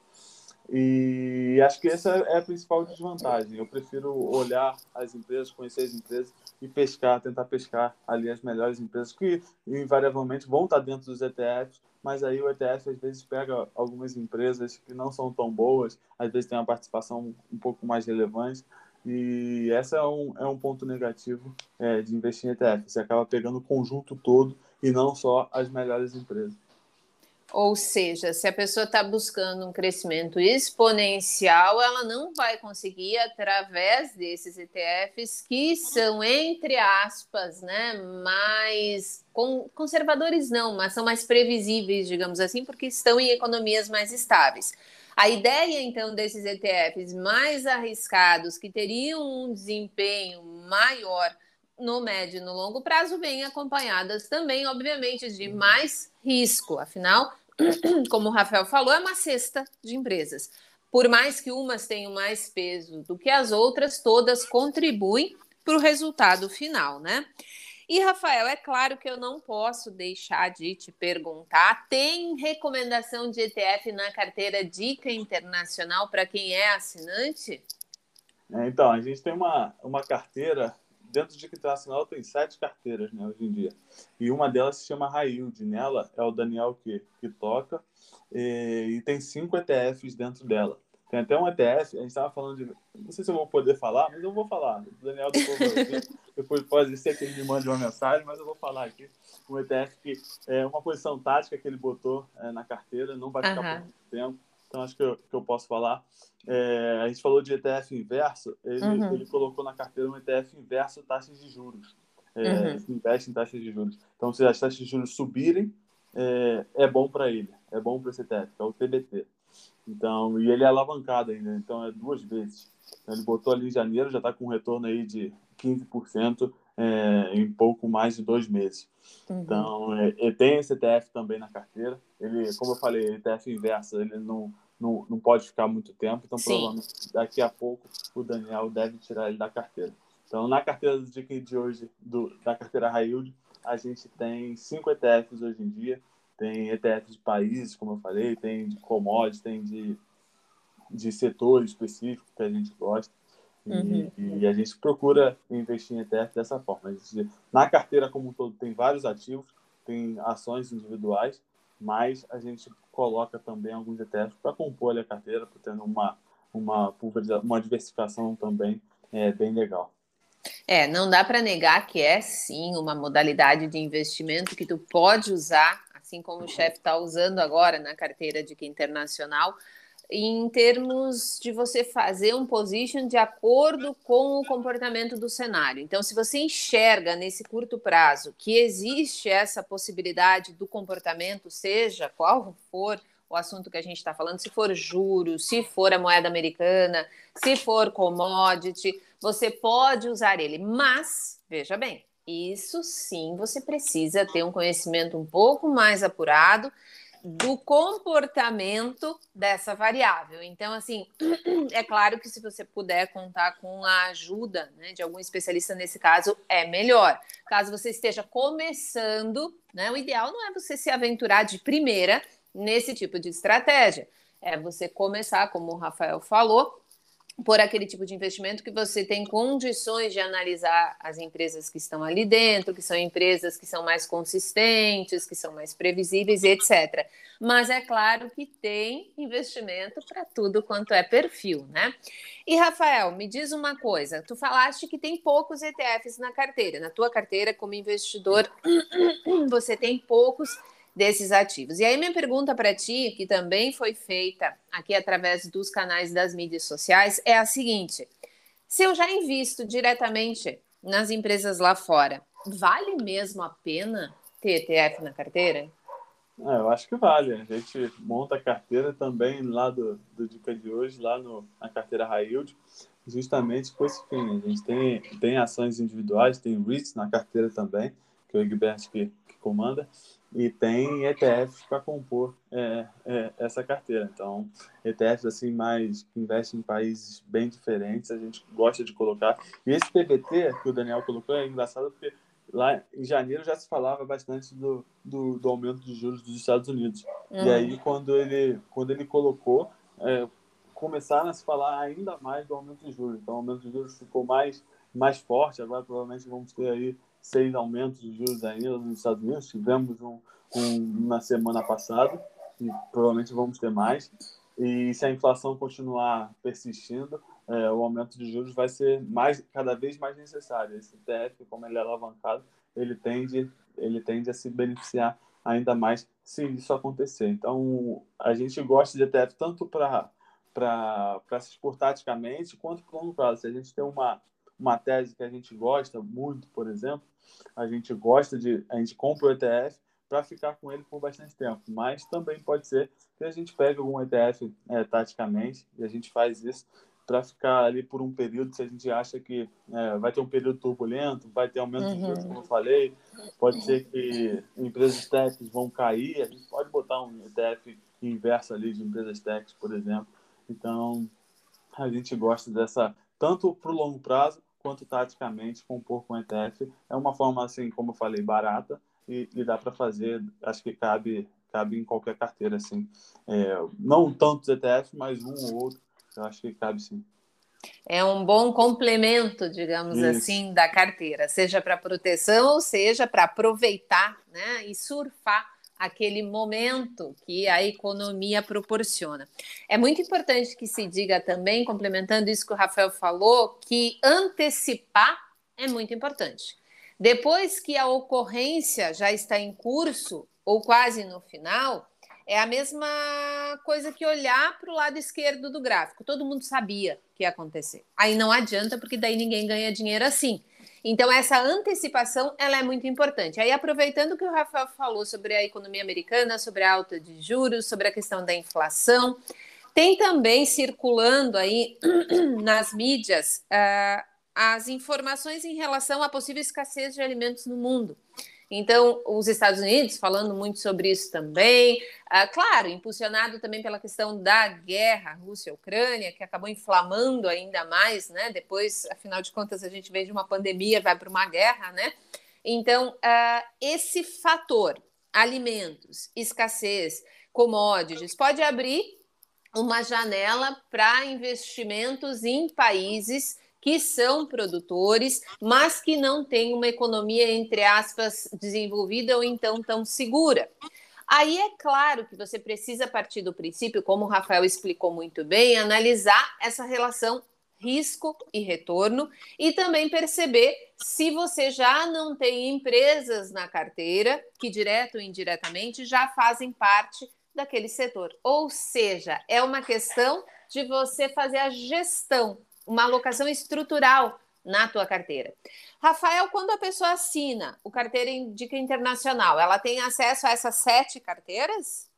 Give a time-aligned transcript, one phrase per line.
[0.70, 3.58] E acho que essa é a principal desvantagem.
[3.58, 8.80] Eu prefiro olhar as empresas, conhecer as empresas e pescar, tentar pescar ali as melhores
[8.80, 13.68] empresas que invariavelmente vão estar dentro dos ETFs, mas aí o ETF às vezes pega
[13.74, 18.06] algumas empresas que não são tão boas, às vezes tem uma participação um pouco mais
[18.06, 18.64] relevante,
[19.04, 22.84] e esse é um, é um ponto negativo é, de investir em ETF.
[22.86, 26.54] Você acaba pegando o conjunto todo e não só as melhores empresas.
[27.52, 34.14] Ou seja, se a pessoa está buscando um crescimento exponencial, ela não vai conseguir através
[34.14, 39.22] desses ETFs que são, entre aspas, né, mais
[39.74, 44.72] conservadores não, mas são mais previsíveis, digamos assim, porque estão em economias mais estáveis.
[45.14, 51.36] A ideia, então, desses ETFs mais arriscados, que teriam um desempenho maior
[51.78, 56.78] no médio e no longo prazo, vêm acompanhadas também, obviamente, de mais risco.
[56.78, 57.32] Afinal,
[58.10, 60.50] como o Rafael falou, é uma cesta de empresas.
[60.90, 65.80] Por mais que umas tenham mais peso do que as outras, todas contribuem para o
[65.80, 67.24] resultado final, né?
[67.88, 73.40] E, Rafael, é claro que eu não posso deixar de te perguntar: tem recomendação de
[73.40, 77.62] ETF na carteira Dica Internacional para quem é assinante?
[78.52, 80.74] É, então, a gente tem uma, uma carteira
[81.12, 83.68] dentro de Internacional tem sete carteiras né, hoje em dia.
[84.18, 85.64] E uma delas se chama Yield.
[85.64, 87.80] Nela é o Daniel que, que toca.
[88.32, 90.78] E, e tem cinco ETFs dentro dela.
[91.10, 92.72] Tem até um ETF, a gente estava falando de.
[92.94, 94.80] Não sei se eu vou poder falar, mas eu vou falar.
[94.80, 98.54] O Daniel depois, depois pode ser que ele me mande uma mensagem, mas eu vou
[98.54, 99.10] falar aqui.
[99.48, 100.14] Um ETF que
[100.48, 103.74] é uma posição tática que ele botou é, na carteira, não vai ficar uhum.
[103.74, 104.38] por muito tempo
[104.72, 106.02] então acho que eu, que eu posso falar.
[106.46, 109.14] É, a gente falou de ETF inverso, ele, uhum.
[109.14, 111.94] ele colocou na carteira um ETF inverso taxas de juros.
[112.34, 112.96] É, uhum.
[112.96, 113.98] Investe em taxas de juros.
[114.16, 115.72] Então, se as taxas de juros subirem,
[116.14, 119.26] é, é bom para ele, é bom para esse ETF, que é o TBT.
[119.86, 122.72] Então, e ele é alavancado ainda, então é duas vezes.
[123.02, 127.34] Então, ele botou ali em janeiro, já está com um retorno aí de 15% é,
[127.34, 128.88] em pouco mais de dois meses.
[129.28, 129.42] Uhum.
[129.42, 132.00] Então, é, ele tem esse ETF também na carteira.
[132.20, 134.52] Ele, como eu falei, ETF inverso, ele não,
[134.82, 136.50] não, não pode ficar muito tempo, então Sim.
[136.50, 139.92] provavelmente daqui a pouco o Daniel deve tirar ele da carteira.
[140.26, 144.56] Então, na carteira do dia de hoje, do, da carteira High Yield, a gente tem
[144.56, 146.00] cinco ETFs hoje em dia.
[146.36, 149.96] Tem ETFs de países, como eu falei, tem de commodities, tem de,
[150.90, 153.12] de setor específico que a gente gosta.
[153.64, 154.38] E, uhum.
[154.38, 156.92] e, a gente procura investir em ETF dessa forma.
[156.92, 159.46] Gente, na carteira como um todo tem vários ativos,
[159.84, 161.40] tem ações individuais
[161.82, 166.16] mas a gente coloca também alguns ETFs para compor a carteira, tendo uma,
[166.52, 166.94] uma,
[167.42, 168.80] uma diversificação também
[169.12, 169.92] é, bem legal.
[170.66, 175.32] É, não dá para negar que é sim uma modalidade de investimento que tu pode
[175.32, 179.54] usar, assim como o chefe está usando agora na carteira de que internacional,
[180.14, 185.82] em termos de você fazer um position de acordo com o comportamento do cenário.
[185.82, 192.54] Então, se você enxerga nesse curto prazo que existe essa possibilidade do comportamento, seja qual
[192.70, 193.00] for
[193.30, 197.08] o assunto que a gente está falando, se for juros, se for a moeda americana,
[197.42, 200.58] se for commodity, você pode usar ele.
[200.58, 206.70] Mas, veja bem, isso sim você precisa ter um conhecimento um pouco mais apurado
[207.24, 210.42] do comportamento dessa variável.
[210.42, 211.06] Então, assim,
[211.70, 215.98] é claro que se você puder contar com a ajuda né, de algum especialista nesse
[215.98, 217.18] caso, é melhor.
[217.46, 222.20] Caso você esteja começando, né, o ideal não é você se aventurar de primeira
[222.52, 224.08] nesse tipo de estratégia.
[224.40, 226.81] É você começar, como o Rafael falou,
[227.44, 232.02] por aquele tipo de investimento que você tem condições de analisar as empresas que estão
[232.02, 237.06] ali dentro, que são empresas que são mais consistentes, que são mais previsíveis, etc.
[237.40, 241.92] Mas é claro que tem investimento para tudo quanto é perfil, né?
[242.46, 246.78] E Rafael, me diz uma coisa, tu falaste que tem poucos ETFs na carteira.
[246.78, 248.48] Na tua carteira como investidor,
[249.48, 250.56] você tem poucos
[250.94, 251.78] desses ativos.
[251.78, 256.34] E aí minha pergunta para ti, que também foi feita aqui através dos canais das
[256.34, 258.06] mídias sociais, é a seguinte:
[258.68, 265.02] se eu já invisto diretamente nas empresas lá fora, vale mesmo a pena ter ETF
[265.02, 265.70] na carteira?
[266.40, 267.34] É, eu acho que vale.
[267.34, 271.68] A gente monta a carteira também lá do, do Dica de hoje, lá no, na
[271.68, 272.56] carteira Yield,
[273.06, 274.38] justamente com esse fim.
[274.38, 277.92] A gente tem, tem ações individuais, tem REITs na carteira também,
[278.32, 279.86] que é o Egbert que, que comanda
[280.34, 284.10] e tem ETFs para compor é, é, essa carteira.
[284.12, 284.48] Então,
[284.84, 289.38] ETFs assim mais que investem em países bem diferentes, a gente gosta de colocar.
[289.66, 292.12] E esse PBT que o Daniel colocou é engraçado porque
[292.52, 296.68] lá em janeiro já se falava bastante do, do, do aumento de juros dos Estados
[296.68, 297.04] Unidos.
[297.30, 297.44] Uhum.
[297.44, 299.70] E aí quando ele quando ele colocou
[300.00, 300.26] é,
[300.74, 303.20] começaram a se falar ainda mais do aumento de juros.
[303.20, 304.64] Então, o aumento de juros ficou mais
[304.94, 305.60] mais forte.
[305.60, 309.48] Agora provavelmente vamos ter aí seis aumentos de juros ainda nos Estados Unidos.
[309.48, 310.18] Tivemos um,
[310.54, 312.22] um na semana passada
[312.60, 314.12] e provavelmente vamos ter mais.
[314.58, 319.74] E se a inflação continuar persistindo, é, o aumento de juros vai ser mais, cada
[319.74, 320.76] vez mais necessário.
[320.76, 322.44] Esse TF, como ele é alavancado,
[322.76, 327.28] ele tende, ele tende a se beneficiar ainda mais se isso acontecer.
[327.28, 330.10] Então, a gente gosta de ETF tanto para
[331.40, 333.40] se expor taticamente quanto para longo prazo.
[333.40, 334.20] Se a gente tem uma,
[334.62, 337.02] uma tese que a gente gosta muito, por exemplo,
[337.56, 339.76] a gente gosta de, a gente compra o ETF
[340.08, 342.88] para ficar com ele por bastante tempo, mas também pode ser
[343.18, 346.66] que a gente pegue algum ETF é, taticamente e a gente faz isso
[347.04, 350.28] para ficar ali por um período, se a gente acha que é, vai ter um
[350.28, 351.94] período turbulento, vai ter aumento uhum.
[351.94, 352.94] de juros, como eu falei,
[353.38, 358.72] pode ser que empresas techs vão cair, a gente pode botar um ETF inverso ali
[358.72, 360.06] de empresas techs, por exemplo.
[360.48, 361.08] Então,
[361.76, 366.70] a gente gosta dessa, tanto para o longo prazo, quanto taticamente compor com ETF.
[366.88, 370.72] É uma forma, assim, como eu falei, barata e, e dá para fazer, acho que
[370.72, 372.88] cabe, cabe em qualquer carteira, assim.
[373.26, 375.80] É, não tantos ETFs, mas um ou outro,
[376.16, 377.04] eu acho que cabe sim.
[377.88, 380.06] É um bom complemento, digamos Isso.
[380.06, 385.51] assim, da carteira, seja para proteção ou seja para aproveitar né, e surfar
[385.82, 389.28] aquele momento que a economia proporciona.
[389.68, 395.18] É muito importante que se diga também, complementando isso que o Rafael falou, que antecipar
[395.56, 396.56] é muito importante.
[397.00, 401.90] Depois que a ocorrência já está em curso, ou quase no final,
[402.28, 402.86] é a mesma
[403.64, 406.04] coisa que olhar para o lado esquerdo do gráfico.
[406.04, 407.84] Todo mundo sabia que ia acontecer.
[407.96, 410.44] Aí não adianta, porque daí ninguém ganha dinheiro assim.
[410.84, 413.40] Então, essa antecipação ela é muito importante.
[413.40, 417.66] Aí, aproveitando que o Rafael falou sobre a economia americana, sobre a alta de juros,
[417.66, 419.16] sobre a questão da inflação,
[419.74, 421.78] tem também circulando aí
[422.42, 424.02] nas mídias uh,
[424.34, 427.96] as informações em relação à possível escassez de alimentos no mundo.
[428.54, 434.22] Então, os Estados Unidos falando muito sobre isso também, ah, claro, impulsionado também pela questão
[434.22, 438.30] da guerra Rússia-Ucrânia, que acabou inflamando ainda mais, né?
[438.30, 441.94] Depois, afinal de contas, a gente vem de uma pandemia, vai para uma guerra, né?
[442.44, 444.76] Então, ah, esse fator,
[445.10, 448.84] alimentos, escassez, commodities, pode abrir
[449.56, 457.30] uma janela para investimentos em países que são produtores, mas que não têm uma economia,
[457.30, 460.50] entre aspas, desenvolvida ou então tão segura.
[461.06, 465.56] Aí é claro que você precisa partir do princípio, como o Rafael explicou muito bem,
[465.56, 467.22] analisar essa relação
[467.60, 469.08] risco e retorno
[469.38, 475.84] e também perceber se você já não tem empresas na carteira que direto ou indiretamente
[475.84, 478.12] já fazem parte daquele setor.
[478.24, 484.84] Ou seja, é uma questão de você fazer a gestão, uma alocação estrutural na tua
[484.84, 485.32] carteira.
[485.80, 490.98] Rafael, quando a pessoa assina o carteira Indica Internacional, ela tem acesso a essas sete
[491.00, 491.90] carteiras?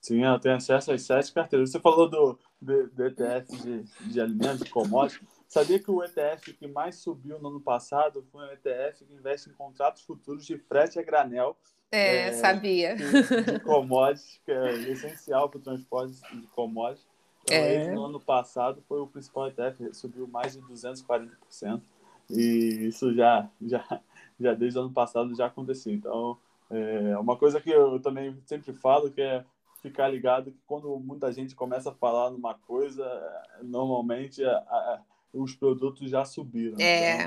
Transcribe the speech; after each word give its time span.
Sim, 0.00 0.22
ela 0.22 0.38
tem 0.38 0.52
acesso 0.52 0.92
às 0.92 1.02
sete 1.02 1.32
carteiras. 1.32 1.70
Você 1.70 1.80
falou 1.80 2.08
do, 2.08 2.38
do, 2.60 2.88
do 2.88 3.06
ETF 3.06 3.56
de, 3.56 3.82
de 4.10 4.20
alimentos, 4.20 4.60
de 4.60 4.70
commodities. 4.70 5.26
Sabia 5.48 5.78
que 5.78 5.90
o 5.90 6.02
ETF 6.02 6.52
que 6.52 6.66
mais 6.66 6.96
subiu 6.96 7.38
no 7.38 7.48
ano 7.48 7.60
passado 7.60 8.26
foi 8.30 8.44
um 8.44 8.52
ETF 8.52 9.04
que 9.04 9.14
investe 9.14 9.48
em 9.48 9.52
contratos 9.54 10.02
futuros 10.02 10.44
de 10.44 10.58
frete 10.58 10.98
a 10.98 11.02
granel. 11.02 11.56
É, 11.90 12.28
é 12.28 12.32
sabia. 12.32 12.96
De, 12.96 13.52
de 13.52 13.60
commodities, 13.60 14.40
que 14.44 14.52
é 14.52 14.74
essencial 14.90 15.48
para 15.48 15.58
o 15.58 15.62
transporte 15.62 16.20
de 16.34 16.46
commodities. 16.48 17.06
Então, 17.44 17.56
é. 17.56 17.74
ele, 17.74 17.94
no 17.94 18.06
ano 18.06 18.20
passado, 18.20 18.82
foi 18.88 19.00
o 19.00 19.06
principal 19.06 19.48
ETF, 19.48 19.92
subiu 19.92 20.26
mais 20.26 20.54
de 20.54 20.60
240%. 20.60 21.80
E 22.30 22.86
isso 22.86 23.14
já, 23.14 23.48
já, 23.60 24.00
já 24.40 24.54
desde 24.54 24.78
o 24.78 24.82
ano 24.82 24.92
passado 24.92 25.34
já 25.34 25.46
aconteceu. 25.46 25.92
Então, 25.92 26.38
é 26.70 27.16
uma 27.18 27.36
coisa 27.36 27.60
que 27.60 27.70
eu 27.70 28.00
também 28.00 28.36
sempre 28.46 28.72
falo, 28.72 29.10
que 29.10 29.20
é 29.20 29.44
ficar 29.82 30.08
ligado 30.08 30.50
que 30.50 30.58
quando 30.66 30.98
muita 30.98 31.30
gente 31.30 31.54
começa 31.54 31.90
a 31.90 31.94
falar 31.94 32.30
numa 32.30 32.54
coisa, 32.54 33.04
normalmente 33.62 34.42
a, 34.42 34.56
a, 34.56 35.00
os 35.34 35.54
produtos 35.54 36.10
já 36.10 36.24
subiram. 36.24 36.78
É. 36.80 37.24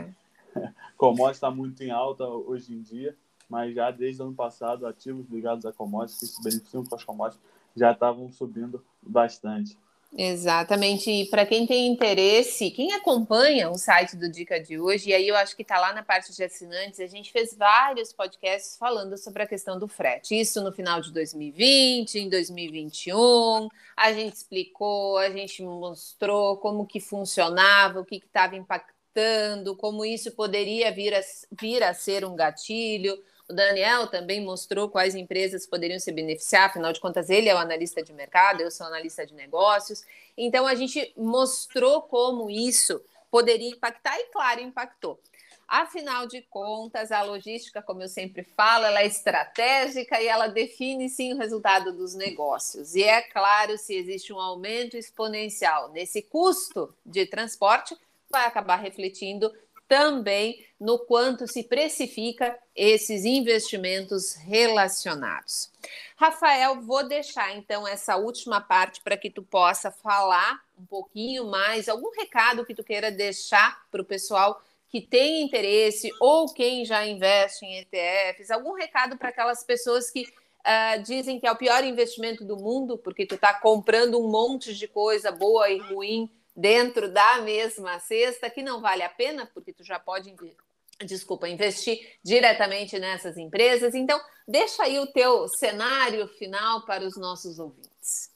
Então, 0.49 0.73
commodities 0.97 1.37
está 1.37 1.51
muito 1.51 1.83
em 1.83 1.91
alta 1.91 2.25
hoje 2.25 2.73
em 2.73 2.81
dia, 2.81 3.15
mas 3.47 3.75
já 3.75 3.91
desde 3.91 4.21
o 4.23 4.25
ano 4.25 4.33
passado, 4.33 4.87
ativos 4.87 5.29
ligados 5.29 5.65
a 5.67 5.71
commodities, 5.71 6.19
que 6.19 6.25
se 6.25 6.43
beneficiam 6.43 6.83
com 6.83 6.95
as 6.95 7.03
commodities, 7.03 7.43
já 7.75 7.91
estavam 7.91 8.31
subindo 8.31 8.83
bastante. 9.03 9.77
Exatamente. 10.15 11.11
E 11.11 11.29
para 11.29 11.45
quem 11.45 11.67
tem 11.67 11.87
interesse, 11.87 12.71
quem 12.71 12.93
acompanha 12.93 13.69
o 13.69 13.77
site 13.77 14.15
do 14.15 14.31
Dica 14.31 14.59
de 14.59 14.79
hoje, 14.79 15.09
e 15.09 15.13
aí 15.13 15.27
eu 15.27 15.35
acho 15.35 15.55
que 15.55 15.61
está 15.61 15.79
lá 15.79 15.93
na 15.93 16.01
parte 16.01 16.33
de 16.33 16.43
assinantes, 16.43 16.99
a 16.99 17.07
gente 17.07 17.31
fez 17.31 17.53
vários 17.55 18.13
podcasts 18.13 18.77
falando 18.77 19.17
sobre 19.17 19.43
a 19.43 19.47
questão 19.47 19.77
do 19.77 19.87
frete. 19.87 20.39
Isso 20.39 20.63
no 20.63 20.71
final 20.71 21.01
de 21.01 21.11
2020, 21.11 22.19
em 22.19 22.29
2021, 22.29 23.67
a 23.95 24.13
gente 24.13 24.35
explicou, 24.35 25.17
a 25.17 25.29
gente 25.29 25.61
mostrou 25.61 26.57
como 26.57 26.87
que 26.87 26.99
funcionava, 26.99 27.99
o 27.99 28.05
que 28.05 28.15
estava 28.15 28.55
impactando, 28.55 29.75
como 29.75 30.05
isso 30.05 30.31
poderia 30.31 30.91
vir 30.91 31.13
a, 31.13 31.21
vir 31.59 31.83
a 31.83 31.93
ser 31.93 32.23
um 32.23 32.35
gatilho 32.35 33.17
o 33.49 33.53
Daniel 33.53 34.07
também 34.07 34.41
mostrou 34.41 34.89
quais 34.89 35.15
empresas 35.15 35.65
poderiam 35.65 35.99
se 35.99 36.11
beneficiar, 36.11 36.69
afinal 36.69 36.91
de 36.91 36.99
contas, 36.99 37.29
ele 37.29 37.47
é 37.47 37.55
o 37.55 37.57
analista 37.57 38.03
de 38.03 38.11
mercado, 38.11 38.61
eu 38.61 38.69
sou 38.69 38.85
analista 38.87 39.25
de 39.25 39.33
negócios. 39.33 40.03
Então, 40.37 40.67
a 40.67 40.75
gente 40.75 41.13
mostrou 41.15 42.01
como 42.01 42.49
isso 42.49 43.01
poderia 43.31 43.69
impactar, 43.69 44.17
e 44.19 44.25
claro, 44.25 44.61
impactou. 44.61 45.19
Afinal 45.67 46.27
de 46.27 46.41
contas, 46.43 47.11
a 47.11 47.21
logística, 47.23 47.81
como 47.81 48.01
eu 48.01 48.07
sempre 48.07 48.41
falo, 48.41 48.85
ela 48.85 49.01
é 49.01 49.05
estratégica 49.05 50.21
e 50.21 50.27
ela 50.27 50.47
define 50.47 51.09
sim 51.09 51.33
o 51.33 51.37
resultado 51.37 51.91
dos 51.91 52.15
negócios. 52.15 52.95
E 52.95 53.03
é 53.03 53.21
claro, 53.21 53.77
se 53.77 53.93
existe 53.93 54.31
um 54.31 54.39
aumento 54.39 54.95
exponencial 54.95 55.89
nesse 55.89 56.21
custo 56.21 56.95
de 57.05 57.25
transporte, 57.25 57.97
vai 58.29 58.45
acabar 58.45 58.77
refletindo 58.77 59.53
também 59.87 60.65
no 60.79 60.99
quanto 60.99 61.47
se 61.47 61.63
precifica 61.63 62.57
esses 62.75 63.25
investimentos 63.25 64.35
relacionados. 64.35 65.71
Rafael, 66.15 66.81
vou 66.81 67.07
deixar 67.07 67.55
então 67.55 67.87
essa 67.87 68.15
última 68.15 68.61
parte 68.61 69.01
para 69.01 69.17
que 69.17 69.29
tu 69.29 69.41
possa 69.41 69.89
falar 69.89 70.61
um 70.77 70.85
pouquinho 70.85 71.45
mais, 71.45 71.89
algum 71.89 72.11
recado 72.11 72.65
que 72.65 72.75
tu 72.75 72.83
queira 72.83 73.11
deixar 73.11 73.87
para 73.89 74.01
o 74.01 74.05
pessoal 74.05 74.61
que 74.89 75.01
tem 75.01 75.43
interesse 75.43 76.09
ou 76.19 76.53
quem 76.53 76.85
já 76.85 77.05
investe 77.05 77.65
em 77.65 77.79
ETFs, 77.79 78.51
algum 78.51 78.73
recado 78.73 79.17
para 79.17 79.29
aquelas 79.29 79.63
pessoas 79.63 80.09
que 80.09 80.21
uh, 80.23 81.01
dizem 81.03 81.39
que 81.39 81.47
é 81.47 81.51
o 81.51 81.57
pior 81.57 81.83
investimento 81.83 82.45
do 82.45 82.55
mundo, 82.55 82.97
porque 82.97 83.25
tu 83.25 83.35
está 83.35 83.53
comprando 83.53 84.19
um 84.19 84.29
monte 84.29 84.73
de 84.73 84.87
coisa 84.87 85.31
boa 85.31 85.69
e 85.69 85.79
ruim 85.79 86.29
dentro 86.57 87.07
da 87.07 87.41
mesma 87.41 87.99
cesta, 87.99 88.49
que 88.49 88.63
não 88.63 88.81
vale 88.81 89.03
a 89.03 89.09
pena, 89.09 89.45
porque 89.53 89.71
tu 89.71 89.83
já 89.83 89.99
pode 89.99 90.35
desculpa, 91.05 91.47
investir 91.47 91.99
diretamente 92.23 92.97
nessas 92.97 93.37
empresas. 93.37 93.93
Então, 93.93 94.19
deixa 94.47 94.81
aí 94.81 94.97
o 94.97 95.05
teu 95.05 95.47
cenário 95.47 96.27
final 96.27 96.83
para 96.85 97.05
os 97.05 97.15
nossos 97.15 97.59
ouvintes. 97.59 98.31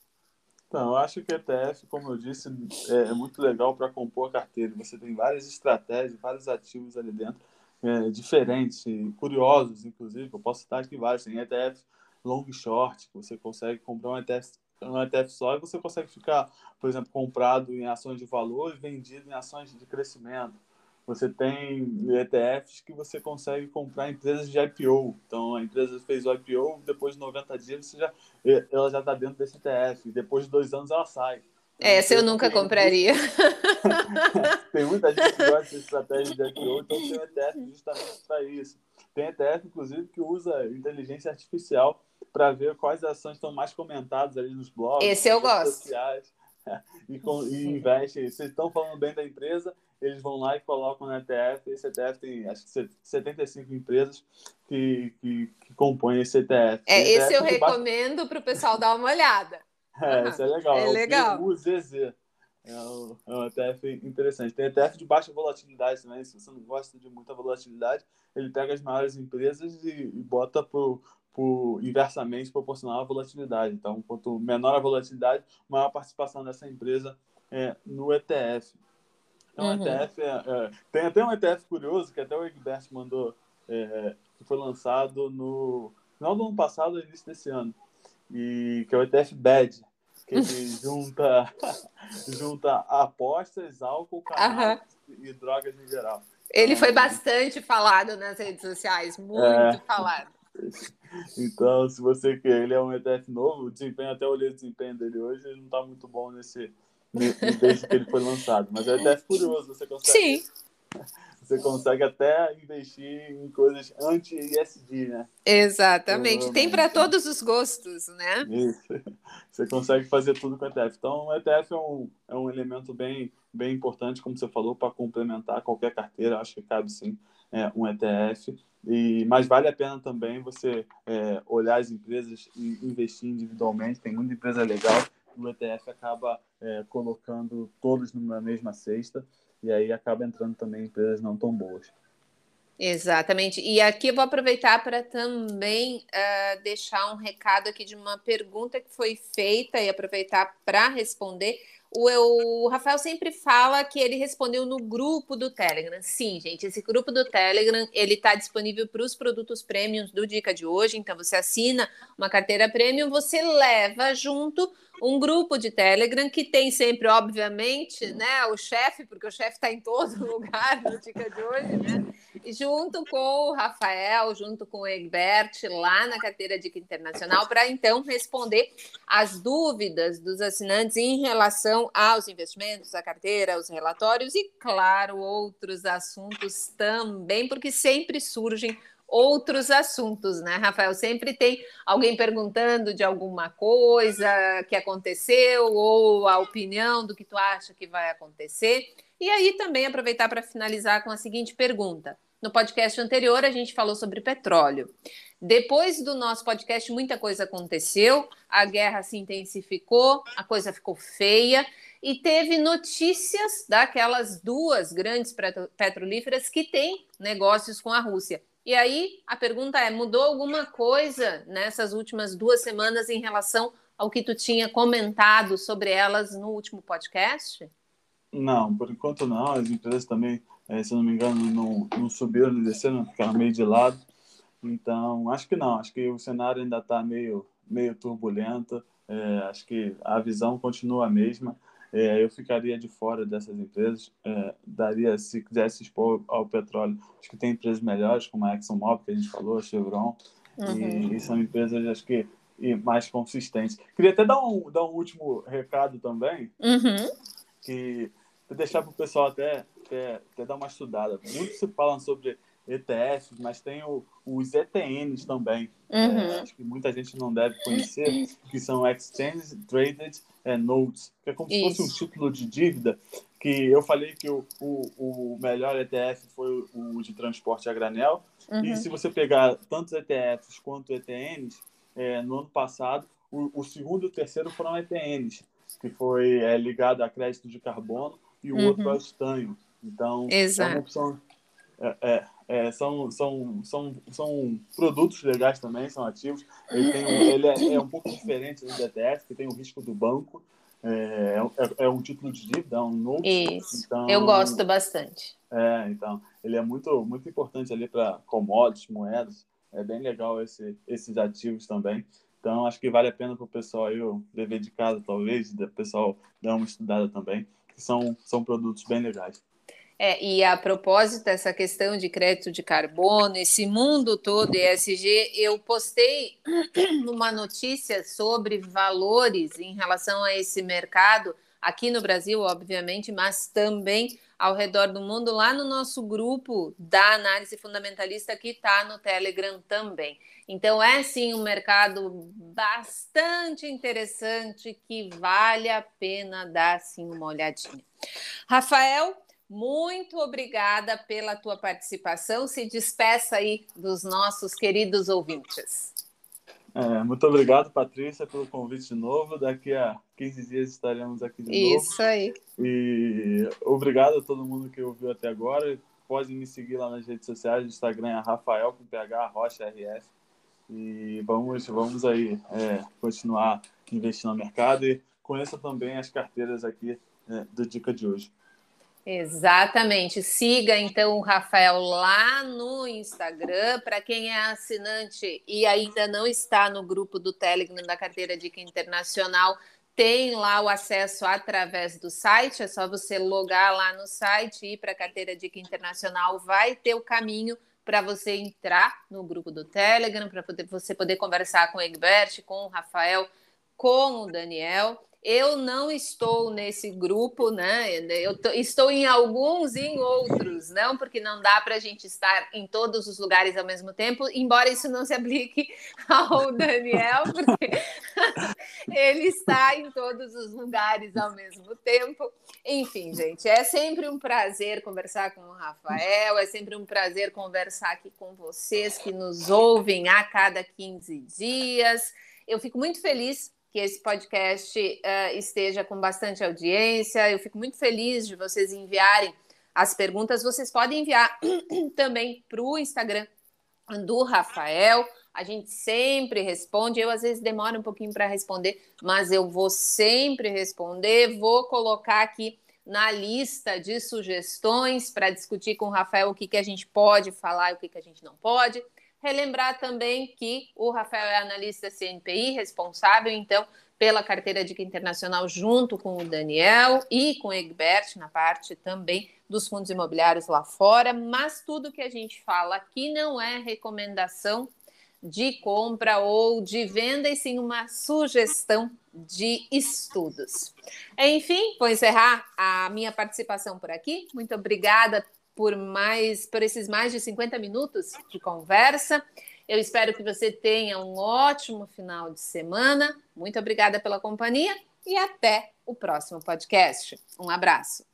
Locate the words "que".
1.23-1.33, 13.09-13.17, 22.81-22.93, 35.33-35.49, 40.07-40.21, 52.65-52.89, 54.67-55.13, 55.21-55.47, 55.61-55.73, 82.13-82.21, 84.37-84.43, 88.87-88.95, 90.27-90.35, 107.87-107.95, 126.55-126.61, 148.81-148.89, 153.83-153.99, 166.29-166.45, 194.69-194.75, 197.13-197.25, 197.73-197.85, 216.49-216.63, 224.09-224.23, 235.47-235.55, 235.93-236.07, 239.65-239.95, 247.29-247.37, 249.05-249.11, 252.05-252.25, 257.61-258.09, 266.55-266.63, 268.49-268.59, 271.23-271.31, 273.39-273.65, 274.13-274.29, 285.79-285.89, 299.25-299.33, 312.79-312.89, 317.81-317.85, 338.35-338.49, 344.87-345.09, 364.69-364.81, 428.97-429.11, 433.71-433.79, 456.35-456.47, 456.47-456.57, 457.77-457.87, 457.87-457.97, 460.27-460.69, 471.91-472.01, 490.13-490.23